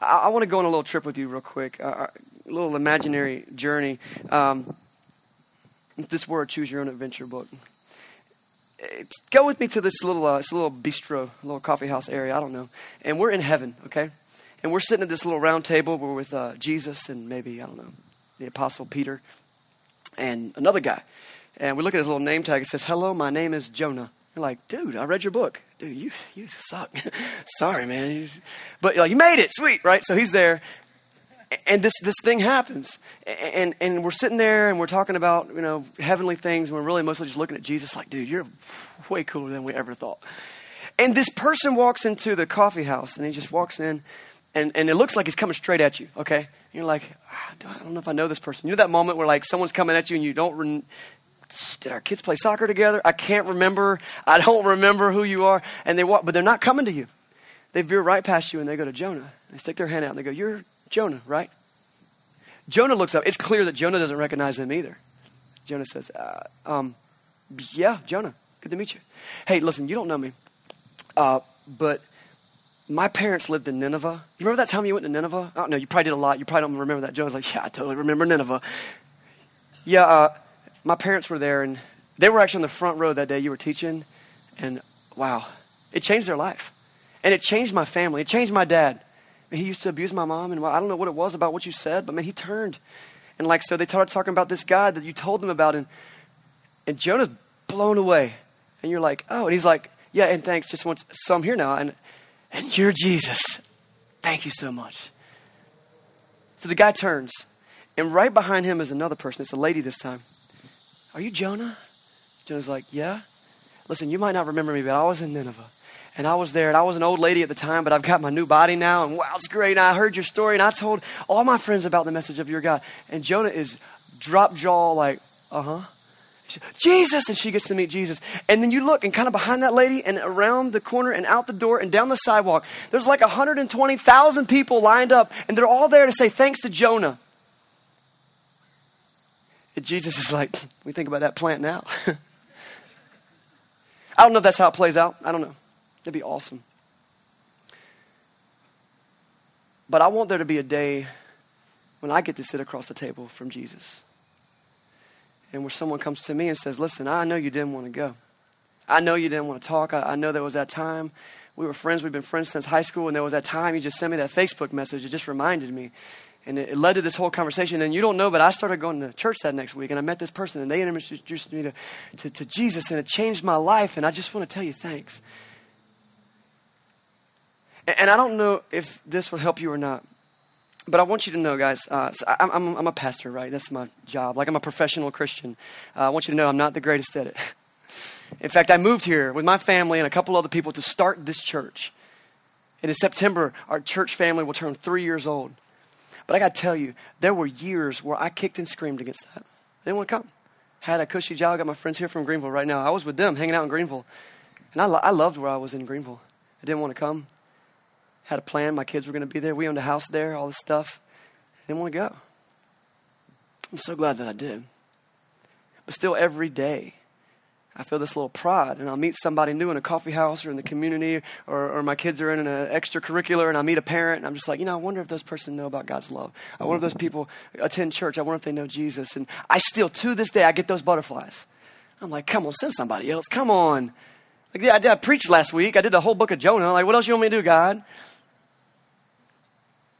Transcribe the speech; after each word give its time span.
I, 0.00 0.22
I 0.24 0.28
want 0.28 0.42
to 0.42 0.46
go 0.46 0.58
on 0.58 0.64
a 0.64 0.68
little 0.68 0.82
trip 0.82 1.04
with 1.04 1.18
you, 1.18 1.28
real 1.28 1.40
quick, 1.40 1.78
uh, 1.80 1.84
uh 1.84 2.06
a 2.48 2.50
little 2.50 2.74
imaginary 2.74 3.44
journey. 3.54 3.98
Um, 4.30 4.74
this 5.96 6.26
word, 6.26 6.48
choose 6.48 6.70
your 6.70 6.80
own 6.80 6.88
adventure 6.88 7.26
book. 7.26 7.46
It's, 8.78 9.18
go 9.30 9.44
with 9.44 9.60
me 9.60 9.68
to 9.68 9.82
this 9.82 10.02
little, 10.02 10.24
uh, 10.24 10.38
this 10.38 10.50
little 10.50 10.70
bistro, 10.70 11.28
little 11.44 11.60
coffee 11.60 11.86
house 11.86 12.08
area. 12.08 12.34
I 12.34 12.40
don't 12.40 12.52
know, 12.52 12.70
and 13.02 13.18
we're 13.18 13.30
in 13.30 13.40
heaven, 13.40 13.76
okay? 13.86 14.10
And 14.62 14.72
we're 14.72 14.80
sitting 14.80 15.02
at 15.02 15.10
this 15.10 15.26
little 15.26 15.40
round 15.40 15.66
table. 15.66 15.98
We're 15.98 16.14
with 16.14 16.32
uh, 16.32 16.54
Jesus 16.58 17.10
and 17.10 17.28
maybe 17.28 17.62
I 17.62 17.66
don't 17.66 17.76
know 17.76 17.92
the 18.38 18.46
apostle 18.46 18.86
Peter 18.86 19.20
and 20.16 20.54
another 20.56 20.80
guy 20.80 21.02
and 21.60 21.76
we 21.76 21.84
look 21.84 21.94
at 21.94 21.98
his 21.98 22.08
little 22.08 22.18
name 22.18 22.42
tag. 22.42 22.62
It 22.62 22.66
says, 22.68 22.82
"Hello, 22.82 23.14
my 23.14 23.30
name 23.30 23.54
is 23.54 23.68
Jonah." 23.68 24.10
You're 24.34 24.42
like, 24.42 24.66
"Dude, 24.66 24.96
I 24.96 25.04
read 25.04 25.22
your 25.22 25.30
book. 25.30 25.60
Dude, 25.78 25.96
you 25.96 26.10
you 26.34 26.48
suck. 26.48 26.90
Sorry, 27.58 27.86
man. 27.86 28.28
But 28.80 28.96
like, 28.96 29.10
you 29.10 29.16
made 29.16 29.38
it, 29.38 29.52
sweet, 29.52 29.84
right?" 29.84 30.02
So 30.04 30.16
he's 30.16 30.32
there, 30.32 30.60
and 31.66 31.82
this, 31.82 31.94
this 32.02 32.14
thing 32.22 32.38
happens. 32.40 32.98
And, 33.26 33.74
and 33.80 34.04
we're 34.04 34.10
sitting 34.12 34.38
there 34.38 34.70
and 34.70 34.78
we're 34.78 34.86
talking 34.86 35.16
about, 35.16 35.48
you 35.48 35.60
know, 35.60 35.84
heavenly 35.98 36.36
things. 36.36 36.68
And 36.68 36.76
we're 36.76 36.84
really 36.84 37.02
mostly 37.02 37.26
just 37.26 37.38
looking 37.38 37.56
at 37.56 37.62
Jesus 37.62 37.96
like, 37.96 38.08
dude, 38.08 38.28
you're 38.28 38.46
way 39.08 39.24
cooler 39.24 39.50
than 39.50 39.64
we 39.64 39.74
ever 39.74 39.94
thought. 39.94 40.18
And 40.98 41.14
this 41.14 41.28
person 41.28 41.74
walks 41.74 42.04
into 42.04 42.36
the 42.36 42.46
coffee 42.46 42.84
house 42.84 43.16
and 43.16 43.26
he 43.26 43.32
just 43.32 43.50
walks 43.50 43.80
in 43.80 44.02
and, 44.54 44.72
and 44.74 44.90
it 44.90 44.94
looks 44.94 45.16
like 45.16 45.26
he's 45.26 45.36
coming 45.36 45.54
straight 45.54 45.80
at 45.80 45.98
you, 45.98 46.08
okay? 46.16 46.36
And 46.36 46.46
you're 46.72 46.84
like, 46.84 47.02
ah, 47.30 47.52
I 47.52 47.78
don't 47.78 47.92
know 47.92 48.00
if 48.00 48.08
I 48.08 48.12
know 48.12 48.28
this 48.28 48.38
person. 48.38 48.68
You 48.68 48.72
know 48.72 48.82
that 48.82 48.90
moment 48.90 49.16
where 49.16 49.26
like 49.26 49.44
someone's 49.44 49.72
coming 49.72 49.96
at 49.96 50.10
you 50.10 50.16
and 50.16 50.24
you 50.24 50.32
don't, 50.32 50.84
did 51.80 51.92
our 51.92 52.00
kids 52.00 52.22
play 52.22 52.36
soccer 52.36 52.66
together? 52.66 53.00
I 53.04 53.12
can't 53.12 53.46
remember. 53.46 53.98
I 54.26 54.38
don't 54.38 54.64
remember 54.64 55.12
who 55.12 55.22
you 55.22 55.44
are. 55.44 55.62
And 55.84 55.98
they 55.98 56.04
walk, 56.04 56.24
but 56.24 56.34
they're 56.34 56.42
not 56.42 56.60
coming 56.60 56.84
to 56.86 56.92
you. 56.92 57.06
They 57.72 57.82
veer 57.82 58.00
right 58.00 58.24
past 58.24 58.52
you 58.52 58.60
and 58.60 58.68
they 58.68 58.76
go 58.76 58.84
to 58.84 58.92
Jonah. 58.92 59.30
They 59.50 59.58
stick 59.58 59.76
their 59.76 59.86
hand 59.86 60.04
out 60.04 60.10
and 60.10 60.18
they 60.18 60.22
go, 60.22 60.30
You're 60.30 60.62
Jonah, 60.88 61.20
right? 61.26 61.50
Jonah 62.68 62.94
looks 62.94 63.14
up. 63.14 63.24
It's 63.26 63.36
clear 63.36 63.64
that 63.64 63.74
Jonah 63.74 63.98
doesn't 63.98 64.16
recognize 64.16 64.56
them 64.56 64.72
either. 64.72 64.96
Jonah 65.66 65.86
says, 65.86 66.10
uh, 66.10 66.42
um, 66.66 66.94
Yeah, 67.72 67.98
Jonah, 68.06 68.34
good 68.60 68.70
to 68.70 68.76
meet 68.76 68.94
you. 68.94 69.00
Hey, 69.46 69.60
listen, 69.60 69.88
you 69.88 69.94
don't 69.94 70.08
know 70.08 70.18
me, 70.18 70.32
uh, 71.16 71.40
but 71.78 72.00
my 72.88 73.06
parents 73.06 73.48
lived 73.48 73.68
in 73.68 73.78
Nineveh. 73.78 74.20
You 74.38 74.46
remember 74.46 74.62
that 74.62 74.68
time 74.68 74.84
you 74.84 74.94
went 74.94 75.04
to 75.04 75.12
Nineveh? 75.12 75.52
I 75.54 75.60
don't 75.60 75.70
know. 75.70 75.76
You 75.76 75.86
probably 75.86 76.04
did 76.04 76.12
a 76.12 76.16
lot. 76.16 76.40
You 76.40 76.44
probably 76.44 76.62
don't 76.62 76.78
remember 76.78 77.02
that. 77.02 77.12
Jonah's 77.12 77.34
like, 77.34 77.54
Yeah, 77.54 77.64
I 77.64 77.68
totally 77.68 77.96
remember 77.96 78.26
Nineveh. 78.26 78.60
Yeah, 79.84 80.04
uh, 80.04 80.28
my 80.84 80.94
parents 80.94 81.28
were 81.28 81.38
there, 81.38 81.62
and 81.62 81.78
they 82.18 82.28
were 82.28 82.40
actually 82.40 82.58
on 82.58 82.62
the 82.62 82.68
front 82.68 82.98
row 82.98 83.12
that 83.12 83.28
day 83.28 83.38
you 83.38 83.50
were 83.50 83.56
teaching. 83.56 84.04
And 84.58 84.80
wow, 85.16 85.46
it 85.92 86.02
changed 86.02 86.28
their 86.28 86.36
life. 86.36 86.72
And 87.22 87.34
it 87.34 87.42
changed 87.42 87.72
my 87.72 87.84
family. 87.84 88.22
It 88.22 88.26
changed 88.26 88.52
my 88.52 88.64
dad. 88.64 89.00
He 89.50 89.64
used 89.64 89.82
to 89.82 89.88
abuse 89.88 90.12
my 90.12 90.24
mom, 90.24 90.52
and 90.52 90.64
I 90.64 90.78
don't 90.78 90.88
know 90.88 90.96
what 90.96 91.08
it 91.08 91.14
was 91.14 91.34
about 91.34 91.52
what 91.52 91.66
you 91.66 91.72
said, 91.72 92.06
but 92.06 92.14
man, 92.14 92.24
he 92.24 92.32
turned. 92.32 92.78
And 93.38 93.48
like 93.48 93.62
so, 93.62 93.76
they 93.76 93.86
started 93.86 94.12
talking 94.12 94.32
about 94.32 94.48
this 94.48 94.64
guy 94.64 94.90
that 94.90 95.02
you 95.02 95.12
told 95.12 95.40
them 95.40 95.50
about, 95.50 95.74
and 95.74 95.86
and 96.86 96.98
Jonah's 96.98 97.28
blown 97.66 97.98
away. 97.98 98.34
And 98.82 98.90
you're 98.90 99.00
like, 99.00 99.24
oh, 99.28 99.46
and 99.46 99.52
he's 99.52 99.64
like, 99.64 99.90
yeah, 100.12 100.26
and 100.26 100.42
thanks. 100.42 100.70
Just 100.70 100.84
wants 100.84 101.04
some 101.26 101.42
here 101.42 101.56
now, 101.56 101.76
and 101.76 101.94
and 102.52 102.76
you're 102.76 102.92
Jesus. 102.92 103.40
Thank 104.22 104.44
you 104.44 104.50
so 104.50 104.70
much. 104.70 105.10
So 106.58 106.68
the 106.68 106.74
guy 106.74 106.92
turns, 106.92 107.32
and 107.96 108.14
right 108.14 108.32
behind 108.32 108.66
him 108.66 108.80
is 108.80 108.90
another 108.90 109.16
person. 109.16 109.42
It's 109.42 109.52
a 109.52 109.56
lady 109.56 109.80
this 109.80 109.98
time. 109.98 110.20
Are 111.14 111.20
you 111.20 111.30
Jonah? 111.30 111.76
Jonah's 112.46 112.68
like, 112.68 112.84
yeah. 112.92 113.20
Listen, 113.88 114.10
you 114.10 114.18
might 114.18 114.32
not 114.32 114.46
remember 114.46 114.72
me, 114.72 114.82
but 114.82 114.90
I 114.90 115.04
was 115.04 115.22
in 115.22 115.32
Nineveh 115.32 115.66
and 116.16 116.26
I 116.26 116.34
was 116.34 116.52
there, 116.52 116.68
and 116.68 116.76
I 116.76 116.82
was 116.82 116.96
an 116.96 117.02
old 117.02 117.18
lady 117.18 117.42
at 117.42 117.48
the 117.48 117.54
time, 117.54 117.84
but 117.84 117.92
I've 117.92 118.02
got 118.02 118.20
my 118.20 118.30
new 118.30 118.44
body 118.44 118.76
now, 118.76 119.04
and 119.04 119.16
wow, 119.16 119.32
it's 119.36 119.48
great. 119.48 119.72
And 119.72 119.80
I 119.80 119.94
heard 119.94 120.16
your 120.16 120.24
story, 120.24 120.54
and 120.54 120.62
I 120.62 120.70
told 120.70 121.00
all 121.28 121.44
my 121.44 121.56
friends 121.56 121.86
about 121.86 122.04
the 122.04 122.12
message 122.12 122.38
of 122.38 122.50
your 122.50 122.60
God. 122.60 122.82
And 123.10 123.22
Jonah 123.22 123.48
is 123.48 123.78
drop 124.18 124.54
jaw, 124.54 124.92
like, 124.92 125.20
uh 125.50 125.62
huh. 125.62 125.80
Jesus, 126.78 127.28
and 127.28 127.38
she 127.38 127.52
gets 127.52 127.68
to 127.68 127.76
meet 127.76 127.90
Jesus. 127.90 128.20
And 128.48 128.60
then 128.60 128.72
you 128.72 128.84
look, 128.84 129.04
and 129.04 129.14
kind 129.14 129.28
of 129.28 129.32
behind 129.32 129.62
that 129.62 129.72
lady, 129.72 130.04
and 130.04 130.18
around 130.18 130.72
the 130.72 130.80
corner, 130.80 131.12
and 131.12 131.24
out 131.26 131.46
the 131.46 131.52
door, 131.52 131.78
and 131.78 131.92
down 131.92 132.08
the 132.08 132.16
sidewalk, 132.16 132.64
there's 132.90 133.06
like 133.06 133.20
120,000 133.20 134.48
people 134.48 134.82
lined 134.82 135.12
up, 135.12 135.30
and 135.46 135.56
they're 135.56 135.66
all 135.66 135.88
there 135.88 136.06
to 136.06 136.12
say 136.12 136.28
thanks 136.28 136.60
to 136.60 136.68
Jonah. 136.68 137.18
Jesus 139.82 140.18
is 140.18 140.32
like, 140.32 140.50
we 140.84 140.92
think 140.92 141.08
about 141.08 141.20
that 141.20 141.36
plant 141.36 141.60
now. 141.60 141.82
I 144.16 144.24
don't 144.24 144.32
know 144.32 144.38
if 144.38 144.42
that's 144.42 144.58
how 144.58 144.68
it 144.68 144.74
plays 144.74 144.96
out. 144.96 145.16
I 145.24 145.32
don't 145.32 145.40
know. 145.40 145.54
It'd 146.02 146.12
be 146.12 146.22
awesome. 146.22 146.62
But 149.88 150.02
I 150.02 150.08
want 150.08 150.28
there 150.28 150.38
to 150.38 150.44
be 150.44 150.58
a 150.58 150.62
day 150.62 151.06
when 152.00 152.12
I 152.12 152.20
get 152.20 152.36
to 152.36 152.44
sit 152.44 152.60
across 152.60 152.88
the 152.88 152.94
table 152.94 153.28
from 153.28 153.50
Jesus. 153.50 154.02
And 155.52 155.62
where 155.62 155.70
someone 155.70 155.98
comes 155.98 156.22
to 156.24 156.34
me 156.34 156.48
and 156.48 156.56
says, 156.56 156.78
Listen, 156.78 157.08
I 157.08 157.24
know 157.24 157.36
you 157.36 157.50
didn't 157.50 157.72
want 157.72 157.86
to 157.86 157.90
go. 157.90 158.14
I 158.88 159.00
know 159.00 159.14
you 159.14 159.28
didn't 159.28 159.46
want 159.46 159.62
to 159.62 159.68
talk. 159.68 159.92
I, 159.92 160.02
I 160.02 160.16
know 160.16 160.32
there 160.32 160.42
was 160.42 160.54
that 160.54 160.68
time. 160.68 161.10
We 161.56 161.66
were 161.66 161.72
friends. 161.72 162.02
We've 162.02 162.12
been 162.12 162.22
friends 162.22 162.48
since 162.50 162.66
high 162.66 162.82
school. 162.82 163.08
And 163.08 163.16
there 163.16 163.22
was 163.22 163.32
that 163.32 163.44
time 163.44 163.74
you 163.74 163.80
just 163.80 163.98
sent 163.98 164.12
me 164.12 164.16
that 164.18 164.30
Facebook 164.30 164.72
message. 164.72 165.04
It 165.04 165.08
just 165.08 165.26
reminded 165.26 165.72
me. 165.72 165.90
And 166.46 166.58
it, 166.58 166.76
led 166.76 166.94
to 166.94 167.02
this 167.02 167.16
whole 167.16 167.30
conversation. 167.30 167.82
And 167.82 167.92
you 167.92 168.00
don't 168.00 168.16
know, 168.16 168.30
but 168.30 168.40
I 168.40 168.50
started 168.50 168.78
going 168.80 169.00
to 169.00 169.12
church 169.12 169.38
that 169.42 169.54
next 169.54 169.74
week. 169.74 169.90
And 169.90 169.98
I 169.98 170.02
met 170.02 170.18
this 170.18 170.30
person. 170.30 170.62
And 170.62 170.70
they 170.70 170.82
introduced 170.82 171.52
me 171.52 171.62
to, 171.62 171.72
to, 172.18 172.30
to 172.30 172.44
Jesus. 172.44 172.90
And 172.90 172.98
it 172.98 173.06
changed 173.06 173.44
my 173.44 173.56
life. 173.56 173.96
And 173.96 174.06
I 174.06 174.10
just 174.10 174.34
want 174.34 174.48
to 174.48 174.52
tell 174.52 174.62
you 174.62 174.72
thanks. 174.72 175.20
And 177.98 178.10
I 178.10 178.16
don't 178.16 178.36
know 178.36 178.62
if 178.70 179.00
this 179.06 179.32
will 179.32 179.38
help 179.38 179.60
you 179.60 179.72
or 179.72 179.78
not, 179.78 180.04
but 180.86 181.00
I 181.00 181.02
want 181.02 181.26
you 181.26 181.32
to 181.32 181.38
know, 181.38 181.56
guys, 181.56 181.80
uh, 181.90 182.10
so 182.12 182.24
I'm, 182.26 182.50
I'm, 182.50 182.76
I'm, 182.76 182.86
a 182.86 182.92
pastor, 182.92 183.30
right? 183.30 183.50
That's 183.50 183.70
my 183.70 183.88
job. 184.06 184.36
Like, 184.36 184.48
I'm 184.48 184.56
a 184.56 184.60
professional 184.60 185.10
Christian. 185.10 185.56
Uh, 185.96 186.00
I 186.00 186.08
want 186.10 186.28
you 186.28 186.32
to 186.32 186.36
know 186.36 186.48
I'm 186.48 186.56
not 186.56 186.74
the 186.74 186.80
greatest 186.80 187.16
at 187.16 187.26
it. 187.26 187.36
in 188.40 188.48
fact, 188.48 188.70
I 188.70 188.76
moved 188.76 189.04
here 189.04 189.32
with 189.32 189.44
my 189.44 189.58
family 189.58 189.98
and 189.98 190.06
a 190.06 190.10
couple 190.10 190.36
other 190.36 190.48
people 190.48 190.72
to 190.72 190.82
start 190.82 191.26
this 191.26 191.42
church. 191.42 191.92
And 192.82 192.90
in 192.90 192.94
September, 192.94 193.52
our 193.68 193.80
church 193.80 194.14
family 194.14 194.44
will 194.44 194.52
turn 194.52 194.74
three 194.74 195.02
years 195.02 195.26
old. 195.26 195.52
But 196.30 196.36
I 196.36 196.38
got 196.38 196.54
to 196.54 196.60
tell 196.60 196.76
you, 196.76 196.94
there 197.18 197.34
were 197.34 197.46
years 197.46 198.04
where 198.04 198.16
I 198.16 198.28
kicked 198.28 198.60
and 198.60 198.68
screamed 198.68 199.00
against 199.00 199.26
that. 199.34 199.42
They 199.82 199.90
didn't 199.90 199.96
want 199.96 200.08
to 200.10 200.14
come. 200.14 200.28
Had 200.78 201.00
a 201.00 201.06
cushy 201.06 201.34
job. 201.34 201.58
Got 201.58 201.66
my 201.66 201.74
friends 201.74 201.98
here 201.98 202.06
from 202.06 202.22
Greenville 202.22 202.52
right 202.52 202.68
now. 202.68 202.86
I 202.86 202.90
was 202.90 203.04
with 203.04 203.16
them, 203.16 203.34
hanging 203.34 203.56
out 203.56 203.64
in 203.64 203.68
Greenville. 203.68 204.06
And 204.74 204.80
I, 204.80 204.84
lo- 204.84 205.00
I 205.02 205.10
loved 205.10 205.38
where 205.38 205.50
I 205.50 205.56
was 205.56 205.74
in 205.74 205.86
Greenville. 205.86 206.20
I 206.62 206.66
didn't 206.66 206.82
want 206.82 206.94
to 206.94 207.00
come 207.00 207.26
had 208.26 208.38
a 208.38 208.42
plan. 208.42 208.76
My 208.76 208.84
kids 208.84 209.08
were 209.08 209.12
going 209.12 209.22
to 209.22 209.26
be 209.26 209.40
there. 209.40 209.56
We 209.56 209.66
owned 209.66 209.76
a 209.76 209.80
house 209.80 210.06
there, 210.06 210.36
all 210.36 210.46
this 210.46 210.56
stuff. 210.56 211.00
I 211.56 211.66
didn't 211.66 211.80
want 211.80 211.92
to 211.94 211.98
go. 211.98 212.14
I'm 213.72 213.78
so 213.78 213.96
glad 213.96 214.18
that 214.18 214.28
I 214.28 214.32
did. 214.32 214.62
But 215.84 215.96
still, 215.96 216.14
every 216.14 216.48
day, 216.48 216.94
I 217.80 217.82
feel 217.82 217.98
this 217.98 218.14
little 218.14 218.28
pride, 218.28 218.76
and 218.76 218.90
I'll 218.90 218.96
meet 218.98 219.14
somebody 219.14 219.54
new 219.54 219.70
in 219.70 219.78
a 219.78 219.80
coffee 219.80 220.10
house 220.10 220.44
or 220.44 220.50
in 220.50 220.56
the 220.56 220.62
community, 220.62 221.22
or, 221.46 221.78
or 221.78 221.82
my 221.82 221.94
kids 221.94 222.20
are 222.20 222.30
in 222.30 222.46
an 222.46 222.68
extracurricular, 222.68 223.48
and 223.48 223.56
I 223.56 223.62
meet 223.62 223.78
a 223.78 223.82
parent, 223.82 224.18
and 224.18 224.26
I'm 224.26 224.34
just 224.34 224.48
like, 224.48 224.60
you 224.60 224.66
know, 224.66 224.74
I 224.74 224.76
wonder 224.76 225.00
if 225.00 225.08
those 225.08 225.22
person 225.22 225.56
know 225.56 225.64
about 225.64 225.86
God's 225.86 226.10
love. 226.10 226.30
I 226.60 226.64
wonder 226.64 226.76
if 226.84 226.92
those 226.92 227.00
people 227.00 227.30
attend 227.58 227.94
church. 227.94 228.18
I 228.18 228.20
wonder 228.20 228.36
if 228.36 228.42
they 228.42 228.52
know 228.52 228.66
Jesus. 228.66 229.16
And 229.16 229.26
I 229.48 229.56
still, 229.56 229.88
to 229.88 230.14
this 230.14 230.30
day, 230.30 230.44
I 230.44 230.52
get 230.52 230.68
those 230.68 230.82
butterflies. 230.82 231.46
I'm 232.02 232.10
like, 232.10 232.26
come 232.26 232.44
on, 232.44 232.52
send 232.52 232.74
somebody 232.74 233.10
else. 233.10 233.24
Come 233.26 233.50
on. 233.50 233.94
Like, 234.52 234.62
yeah, 234.62 234.74
I, 234.74 234.78
did, 234.78 234.90
I 234.90 234.96
preached 234.96 235.30
last 235.30 235.54
week. 235.54 235.78
I 235.78 235.80
did 235.80 235.92
the 235.92 236.02
whole 236.02 236.14
book 236.14 236.32
of 236.32 236.38
Jonah. 236.38 236.74
Like, 236.74 236.84
what 236.84 236.94
else 236.94 237.08
you 237.08 237.14
want 237.14 237.22
me 237.22 237.28
to 237.30 237.36
do, 237.38 237.42
God? 237.42 237.82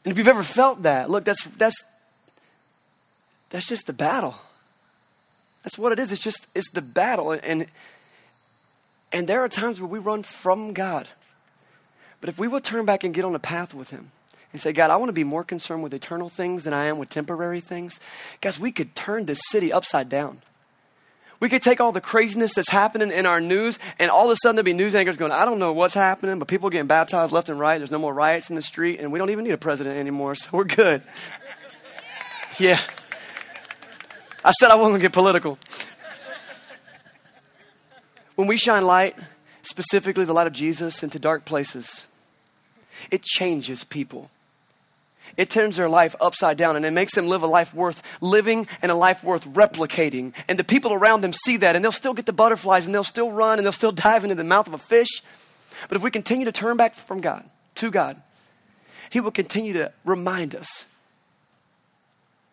And 0.05 0.13
if 0.13 0.19
you've 0.19 0.29
ever 0.29 0.43
felt 0.43 0.83
that, 0.83 1.09
look, 1.09 1.25
that's, 1.25 1.43
that's, 1.57 1.83
that's 3.49 3.67
just 3.67 3.87
the 3.87 3.95
battle. 3.95 4.35
That's 5.63 5.79
what 5.79 5.93
it 5.93 5.99
is. 5.99 6.13
It's 6.13 6.23
just, 6.23 6.47
it's 6.55 6.71
the 6.71 6.83
battle. 6.83 7.33
And, 7.33 7.67
and 9.13 9.27
there 9.27 9.43
are 9.43 9.49
times 9.49 9.81
where 9.81 9.89
we 9.89 9.99
run 9.99 10.23
from 10.23 10.73
God. 10.73 11.09
But 12.21 12.29
if 12.29 12.39
we 12.39 12.49
will 12.49 12.61
turn 12.61 12.85
back 12.85 13.05
and 13.05 13.15
get 13.15 13.25
on 13.25 13.35
a 13.35 13.39
path 13.39 13.75
with 13.75 13.91
Him 13.91 14.11
and 14.53 14.61
say, 14.61 14.73
God, 14.73 14.91
I 14.91 14.97
want 14.97 15.09
to 15.09 15.15
be 15.15 15.25
more 15.25 15.45
concerned 15.45 15.83
with 15.83 15.95
eternal 15.95 16.29
things 16.29 16.65
than 16.65 16.75
I 16.75 16.85
am 16.87 16.99
with 16.99 17.09
temporary 17.09 17.61
things, 17.61 18.01
guys, 18.41 18.59
we 18.59 18.73
could 18.73 18.95
turn 18.95 19.27
this 19.27 19.41
city 19.49 19.73
upside 19.73 20.09
down. 20.09 20.43
We 21.41 21.49
could 21.49 21.63
take 21.63 21.81
all 21.81 21.91
the 21.91 22.03
craziness 22.03 22.53
that's 22.55 22.69
happening 22.69 23.11
in 23.11 23.25
our 23.25 23.41
news, 23.41 23.79
and 23.99 24.11
all 24.11 24.27
of 24.27 24.33
a 24.33 24.37
sudden 24.43 24.57
there'd 24.57 24.67
be 24.67 24.75
news 24.75 24.95
anchors 24.95 25.17
going, 25.17 25.33
I 25.33 25.47
don't 25.47 25.59
know 25.59 25.73
what's 25.73 25.95
happening, 25.95 26.39
but 26.39 26.49
people 26.49 26.69
are 26.69 26.71
getting 26.71 26.87
baptized 26.87 27.33
left 27.33 27.49
and 27.49 27.59
right. 27.59 27.79
There's 27.79 27.91
no 27.91 27.99
more 27.99 28.13
riots 28.13 28.51
in 28.51 28.57
the 28.57 28.63
street, 28.63 29.01
and 29.01 29.11
we 29.11 29.19
don't 29.19 29.31
even 29.31 29.45
need 29.45 29.53
a 29.53 29.59
president 29.59 29.97
anymore, 29.97 30.35
so 30.35 30.51
we're 30.53 30.65
good. 30.65 31.03
Yeah. 32.59 32.79
I 34.45 34.53
said 34.53 34.71
I 34.71 34.75
wasn't 34.75 34.93
going 34.93 35.01
to 35.01 35.05
get 35.05 35.13
political. 35.13 35.59
When 38.37 38.49
we 38.49 38.57
shine 38.57 38.87
light, 38.87 39.17
specifically 39.63 40.25
the 40.25 40.33
light 40.33 40.47
of 40.47 40.53
Jesus, 40.53 41.03
into 41.03 41.19
dark 41.19 41.45
places, 41.45 42.07
it 43.11 43.23
changes 43.23 43.85
people 43.85 44.31
it 45.37 45.51
turns 45.51 45.77
their 45.77 45.89
life 45.89 46.15
upside 46.21 46.57
down 46.57 46.77
and 46.77 46.85
it 46.85 46.91
makes 46.91 47.15
them 47.15 47.27
live 47.27 47.43
a 47.43 47.47
life 47.47 47.73
worth 47.75 48.03
living 48.21 48.67
and 48.83 48.91
a 48.91 48.95
life 48.95 49.23
worth 49.23 49.47
replicating. 49.47 50.33
And 50.49 50.59
the 50.59 50.65
people 50.65 50.93
around 50.93 51.21
them 51.21 51.33
see 51.33 51.57
that 51.59 51.77
and 51.77 51.85
they'll 51.85 51.93
still 51.93 52.15
get 52.15 52.27
the 52.27 52.33
butterflies 52.33 52.87
and 52.87 52.95
they'll 52.95 53.05
still 53.05 53.31
run 53.31 53.59
and 53.59 53.65
they'll 53.65 53.73
still 53.73 53.93
dive 54.07 54.25
into 54.25 54.35
the 54.35 54.45
mouth 54.45 54.67
of 54.67 54.75
a 54.75 54.79
fish. 54.79 55.23
But 55.89 55.97
if 55.97 56.03
we 56.03 56.11
continue 56.11 56.45
to 56.45 56.53
turn 56.53 56.77
back 56.77 56.95
from 56.95 57.21
God, 57.21 57.49
to 57.77 57.91
God, 57.91 58.21
He 59.09 59.21
will 59.21 59.31
continue 59.31 59.73
to 59.75 59.93
remind 60.05 60.55
us 60.55 60.85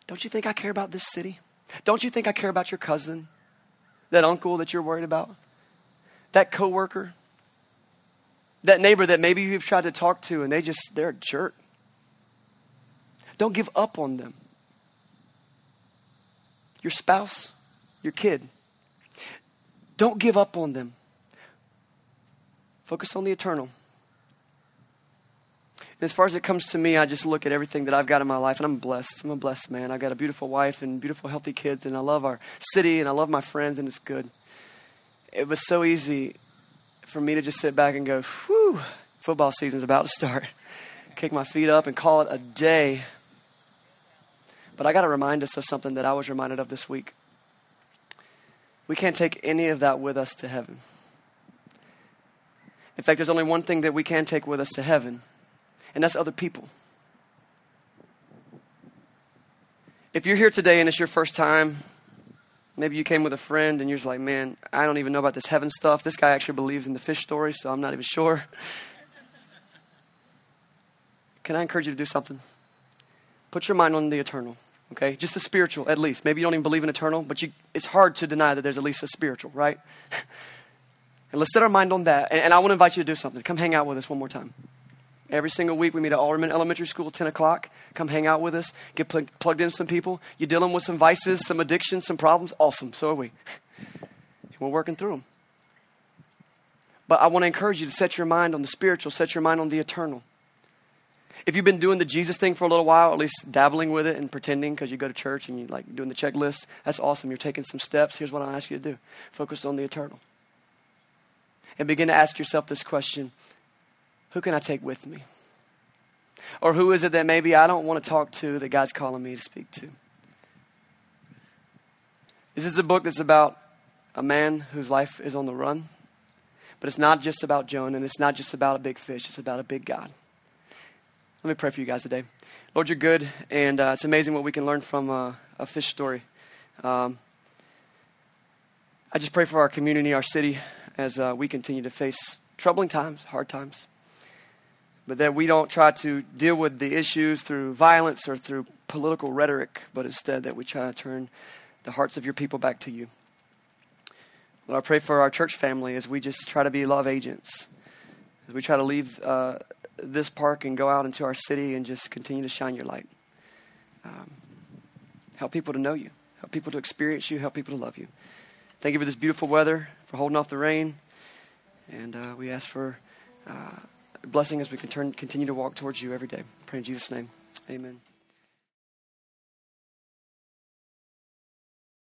Don't 0.08 0.24
you 0.24 0.30
think 0.30 0.46
I 0.46 0.54
care 0.54 0.72
about 0.72 0.92
this 0.92 1.06
city? 1.12 1.40
Don't 1.84 2.04
you 2.04 2.10
think 2.10 2.28
I 2.28 2.32
care 2.32 2.50
about 2.50 2.72
your 2.72 2.78
cousin, 2.78 3.28
that 4.10 4.24
uncle 4.24 4.58
that 4.58 4.74
you're 4.74 4.82
worried 4.82 5.04
about, 5.04 5.30
that 6.32 6.52
coworker, 6.52 7.14
that 8.64 8.80
neighbor 8.82 9.06
that 9.06 9.20
maybe 9.20 9.44
you've 9.44 9.66
tried 9.66 9.84
to 9.84 9.92
talk 9.92 10.22
to 10.24 10.44
and 10.44 10.52
they 10.52 10.62
just, 10.62 10.92
they're 10.94 11.10
a 11.10 11.14
jerk? 11.14 11.56
Don't 13.38 13.54
give 13.54 13.70
up 13.76 14.00
on 14.00 14.18
them. 14.18 14.34
Your 16.82 16.92
spouse, 16.92 17.52
your 18.02 18.12
kid. 18.12 18.48
Don't 19.98 20.20
give 20.20 20.38
up 20.38 20.58
on 20.58 20.74
them. 20.74 20.94
Focus 22.86 23.16
on 23.16 23.24
the 23.24 23.32
eternal. 23.32 23.70
And 26.00 26.06
as 26.06 26.14
far 26.14 26.26
as 26.26 26.36
it 26.36 26.44
comes 26.44 26.68
to 26.68 26.78
me, 26.78 26.96
I 26.96 27.08
just 27.08 27.26
look 27.26 27.46
at 27.48 27.52
everything 27.52 27.86
that 27.86 27.94
I've 27.96 28.06
got 28.06 28.22
in 28.22 28.28
my 28.28 28.38
life, 28.38 28.58
and 28.58 28.66
I'm 28.66 28.78
blessed. 28.78 29.24
I'm 29.24 29.32
a 29.32 29.36
blessed 29.36 29.72
man. 29.72 29.92
I've 29.92 30.00
got 30.00 30.12
a 30.12 30.16
beautiful 30.16 30.48
wife 30.48 30.84
and 30.84 31.02
beautiful, 31.02 31.30
healthy 31.30 31.54
kids, 31.54 31.86
and 31.88 31.98
I 31.98 32.02
love 32.02 32.24
our 32.24 32.40
city, 32.60 33.00
and 33.00 33.10
I 33.10 33.12
love 33.12 33.30
my 33.30 33.42
friends, 33.42 33.80
and 33.80 33.88
it's 33.88 33.98
good. 33.98 34.30
It 35.34 35.48
was 35.48 35.66
so 35.66 35.84
easy 35.84 36.36
for 37.02 37.20
me 37.20 37.34
to 37.34 37.42
just 37.42 37.60
sit 37.60 37.76
back 37.76 37.96
and 37.96 38.06
go, 38.06 38.22
whew, 38.22 38.80
football 39.20 39.52
season's 39.52 39.84
about 39.84 40.04
to 40.04 40.10
start. 40.10 40.44
Kick 41.16 41.32
my 41.32 41.44
feet 41.44 41.68
up 41.68 41.88
and 41.88 41.96
call 41.96 42.22
it 42.22 42.28
a 42.30 42.38
day. 42.38 43.02
But 44.76 44.86
I 44.86 44.94
got 44.94 45.02
to 45.02 45.08
remind 45.08 45.42
us 45.42 45.58
of 45.58 45.66
something 45.66 45.96
that 45.96 46.06
I 46.06 46.14
was 46.14 46.30
reminded 46.30 46.60
of 46.60 46.70
this 46.70 46.88
week. 46.88 47.14
We 48.88 48.96
can't 48.96 49.16
take 49.16 49.40
any 49.44 49.68
of 49.68 49.80
that 49.80 50.00
with 50.00 50.16
us 50.16 50.36
to 50.36 50.48
heaven. 50.48 50.78
In 52.98 53.04
fact, 53.04 53.18
there's 53.18 53.30
only 53.30 53.44
one 53.44 53.64
thing 53.64 53.82
that 53.82 53.94
we 53.94 54.04
can 54.04 54.26
take 54.26 54.46
with 54.46 54.60
us 54.60 54.70
to 54.72 54.82
heaven, 54.82 55.22
and 55.98 56.04
that's 56.04 56.16
other 56.16 56.32
people. 56.32 56.70
If 60.14 60.28
you're 60.28 60.36
here 60.36 60.52
today 60.52 60.80
and 60.80 60.88
it's 60.88 61.00
your 61.00 61.08
first 61.08 61.34
time, 61.34 61.78
maybe 62.78 62.96
you 62.96 63.04
came 63.04 63.24
with 63.24 63.34
a 63.34 63.38
friend 63.38 63.82
and 63.82 63.90
you're 63.90 63.98
just 63.98 64.06
like, 64.06 64.20
man, 64.20 64.58
I 64.72 64.86
don't 64.86 65.00
even 65.00 65.12
know 65.12 65.18
about 65.18 65.34
this 65.34 65.48
heaven 65.48 65.72
stuff. 65.72 66.04
This 66.04 66.16
guy 66.16 66.30
actually 66.30 66.54
believes 66.54 66.86
in 66.86 66.94
the 66.94 67.00
fish 67.00 67.22
story, 67.22 67.52
so 67.52 67.74
I'm 67.74 67.82
not 67.82 67.94
even 67.94 68.04
sure. 68.04 68.46
Can 71.44 71.56
I 71.56 71.64
encourage 71.64 71.88
you 71.88 71.94
to 71.94 71.98
do 71.98 72.06
something? 72.06 72.42
Put 73.50 73.68
your 73.68 73.74
mind 73.74 73.96
on 73.96 74.10
the 74.10 74.20
eternal, 74.20 74.56
okay? 74.92 75.16
Just 75.16 75.34
the 75.34 75.40
spiritual, 75.40 75.90
at 75.90 75.98
least. 75.98 76.24
Maybe 76.24 76.42
you 76.42 76.46
don't 76.46 76.54
even 76.54 76.62
believe 76.62 76.84
in 76.84 76.90
eternal, 76.90 77.24
but 77.24 77.42
you, 77.42 77.54
it's 77.74 77.88
hard 77.88 78.14
to 78.18 78.28
deny 78.28 78.54
that 78.54 78.62
there's 78.62 78.78
at 78.78 78.84
least 78.84 79.02
a 79.02 79.08
spiritual, 79.08 79.50
right? 79.56 79.80
and 81.32 81.40
let's 81.40 81.54
set 81.54 81.64
our 81.64 81.70
mind 81.70 81.92
on 81.92 82.04
that. 82.04 82.28
And, 82.30 82.42
and 82.42 82.54
I 82.54 82.60
want 82.60 82.70
to 82.70 82.74
invite 82.74 82.98
you 82.98 83.04
to 83.04 83.12
do 83.12 83.16
something. 83.16 83.42
Come 83.42 83.58
hang 83.58 83.74
out 83.74 83.88
with 83.88 83.98
us 83.98 84.08
one 84.08 84.20
more 84.20 84.30
time. 84.30 84.54
Every 85.30 85.50
single 85.50 85.78
week 85.78 85.94
we 85.94 86.00
meet 86.00 86.14
at 86.14 86.20
Alderman 86.20 86.52
Elementary 86.52 86.88
School, 86.88 87.12
10 87.12 87.28
o'clock. 87.28 87.70
Come 87.94 88.08
hang 88.08 88.28
out 88.28 88.40
with 88.40 88.56
us. 88.56 88.72
Get 88.96 89.10
pl- 89.10 89.26
plugged 89.40 89.60
in 89.60 89.72
some 89.72 89.88
people. 89.88 90.22
You're 90.38 90.48
dealing 90.48 90.72
with 90.72 90.84
some 90.84 90.98
vices, 90.98 91.46
some 91.46 91.60
addictions, 91.60 92.06
some 92.06 92.18
problems. 92.18 92.54
Awesome. 92.60 92.94
So 92.94 93.10
are 93.10 93.16
we. 93.16 93.32
We're 94.60 94.70
working 94.70 94.96
through 94.96 95.12
them. 95.12 95.24
But 97.08 97.22
I 97.22 97.28
want 97.28 97.44
to 97.44 97.48
encourage 97.48 97.80
you 97.80 97.86
to 97.88 97.92
set 97.92 98.18
your 98.18 98.26
mind 98.26 98.56
on 98.56 98.62
the 98.62 98.68
spiritual, 98.68 99.12
set 99.12 99.36
your 99.36 99.42
mind 99.42 99.60
on 99.60 99.70
the 99.70 99.80
eternal. 99.80 100.24
If 101.46 101.56
you've 101.56 101.66
been 101.66 101.80
doing 101.80 101.98
the 101.98 102.06
Jesus 102.06 102.36
thing 102.36 102.56
for 102.56 102.66
a 102.66 102.68
little 102.68 102.84
while, 102.84 103.14
at 103.14 103.20
least 103.20 103.52
dabbling 103.52 103.92
with 103.92 104.08
it 104.08 104.18
and 104.18 104.32
pretending 104.32 104.76
because 104.76 104.92
you 104.92 104.98
go 104.98 105.08
to 105.08 105.14
church 105.14 105.48
and 105.48 105.60
you 105.60 105.68
like 105.68 105.96
doing 105.96 106.10
the 106.10 106.16
checklist, 106.16 106.66
that's 106.84 107.00
awesome. 107.00 107.30
You're 107.30 107.38
taking 107.38 107.64
some 107.64 107.80
steps. 107.80 108.18
Here's 108.18 108.32
what 108.32 108.42
I'll 108.42 108.56
ask 108.56 108.70
you 108.70 108.78
to 108.78 108.84
do 108.84 108.98
focus 109.32 109.64
on 109.64 109.76
the 109.76 109.84
eternal. 109.84 110.20
And 111.80 111.88
begin 111.88 112.08
to 112.08 112.14
ask 112.14 112.40
yourself 112.40 112.68
this 112.68 112.84
question 112.84 113.32
Who 114.38 114.42
can 114.42 114.54
I 114.54 114.60
take 114.60 114.84
with 114.84 115.08
me? 115.08 115.24
Or 116.62 116.74
who 116.74 116.92
is 116.92 117.04
it 117.04 117.12
that 117.14 117.26
maybe 117.26 117.56
I 117.56 117.66
don't 117.66 117.86
want 117.86 118.04
to 118.04 118.08
talk 118.08 118.30
to 118.34 118.60
that 118.60 118.70
God's 118.70 118.92
calling 118.92 119.24
me 119.24 119.36
to 119.36 119.42
speak 119.42 119.72
to? 119.72 119.90
This 122.54 122.64
is 122.64 122.78
a 122.78 122.84
book 122.84 123.06
that's 123.06 123.20
about 123.20 123.58
a 124.14 124.22
man 124.22 124.60
whose 124.60 124.92
life 124.92 125.20
is 125.20 125.36
on 125.36 125.48
the 125.48 125.56
run. 125.56 125.90
But 126.80 126.86
it's 126.86 127.00
not 127.00 127.20
just 127.20 127.42
about 127.42 127.66
Jonah, 127.66 127.96
and 127.96 128.06
it's 128.06 128.20
not 128.20 128.36
just 128.36 128.54
about 128.54 128.76
a 128.76 128.80
big 128.80 129.00
fish, 129.00 129.28
it's 129.28 129.40
about 129.40 129.60
a 129.60 129.64
big 129.64 129.86
God. 129.86 130.12
Let 131.44 131.50
me 131.50 131.56
pray 131.56 131.72
for 131.72 131.80
you 131.80 131.88
guys 131.88 132.04
today. 132.04 132.24
Lord, 132.76 132.90
you're 132.90 132.96
good, 132.96 133.28
and 133.50 133.80
uh, 133.80 133.94
it's 133.96 134.06
amazing 134.06 134.36
what 134.36 134.44
we 134.44 134.52
can 134.52 134.68
learn 134.68 134.82
from 134.82 135.10
uh, 135.10 135.34
a 135.58 135.66
fish 135.66 135.88
story. 135.88 136.22
Um, 136.84 137.18
I 139.12 139.18
just 139.18 139.34
pray 139.34 139.46
for 139.46 139.62
our 139.62 139.70
community, 139.70 140.14
our 140.14 140.22
city, 140.22 140.60
as 140.96 141.18
uh, 141.18 141.34
we 141.36 141.48
continue 141.48 141.82
to 141.82 141.90
face 141.90 142.38
troubling 142.56 142.88
times, 142.88 143.24
hard 143.24 143.50
times. 143.50 143.88
But 145.08 145.20
that 145.20 145.34
we 145.34 145.48
don't 145.48 145.70
try 145.70 145.92
to 145.92 146.22
deal 146.36 146.56
with 146.56 146.80
the 146.80 146.94
issues 146.94 147.42
through 147.42 147.74
violence 147.74 148.28
or 148.28 148.36
through 148.36 148.66
political 148.88 149.32
rhetoric, 149.32 149.84
but 149.94 150.06
instead 150.06 150.44
that 150.44 150.56
we 150.56 150.66
try 150.66 150.88
to 150.88 150.94
turn 150.94 151.30
the 151.84 151.92
hearts 151.92 152.18
of 152.18 152.26
your 152.26 152.34
people 152.34 152.60
back 152.60 152.80
to 152.82 152.92
you. 152.92 153.08
Lord, 154.68 154.84
I 154.84 154.86
pray 154.86 155.00
for 155.00 155.22
our 155.22 155.30
church 155.30 155.56
family 155.56 155.96
as 155.96 156.10
we 156.10 156.20
just 156.20 156.50
try 156.50 156.64
to 156.64 156.70
be 156.70 156.86
love 156.86 157.08
agents, 157.08 157.68
as 158.50 158.54
we 158.54 158.62
try 158.62 158.76
to 158.76 158.84
leave 158.84 159.18
uh, 159.24 159.60
this 159.96 160.30
park 160.30 160.66
and 160.66 160.76
go 160.76 160.90
out 160.90 161.06
into 161.06 161.24
our 161.24 161.34
city 161.34 161.74
and 161.74 161.86
just 161.86 162.12
continue 162.12 162.44
to 162.44 162.50
shine 162.50 162.76
your 162.76 162.84
light. 162.84 163.08
Um, 164.04 164.32
help 165.38 165.54
people 165.54 165.72
to 165.72 165.80
know 165.80 165.94
you, 165.94 166.10
help 166.40 166.52
people 166.52 166.74
to 166.74 166.78
experience 166.78 167.32
you, 167.32 167.40
help 167.40 167.54
people 167.54 167.78
to 167.78 167.82
love 167.82 167.98
you. 167.98 168.08
Thank 168.82 168.94
you 168.94 169.00
for 169.00 169.06
this 169.06 169.16
beautiful 169.16 169.48
weather, 169.48 169.88
for 170.06 170.18
holding 170.18 170.36
off 170.36 170.50
the 170.50 170.58
rain. 170.58 170.96
And 171.90 172.16
uh, 172.16 172.36
we 172.38 172.52
ask 172.52 172.68
for 172.68 172.98
uh, 173.48 173.80
blessing 174.32 174.62
as 174.62 174.72
we 174.72 174.78
can 174.78 174.90
turn, 174.90 175.14
continue 175.14 175.48
to 175.48 175.54
walk 175.54 175.76
towards 175.76 176.02
you 176.02 176.14
every 176.14 176.28
day. 176.28 176.44
Pray 176.66 176.80
in 176.80 176.84
Jesus' 176.84 177.12
name. 177.12 177.30
Amen. 177.70 178.00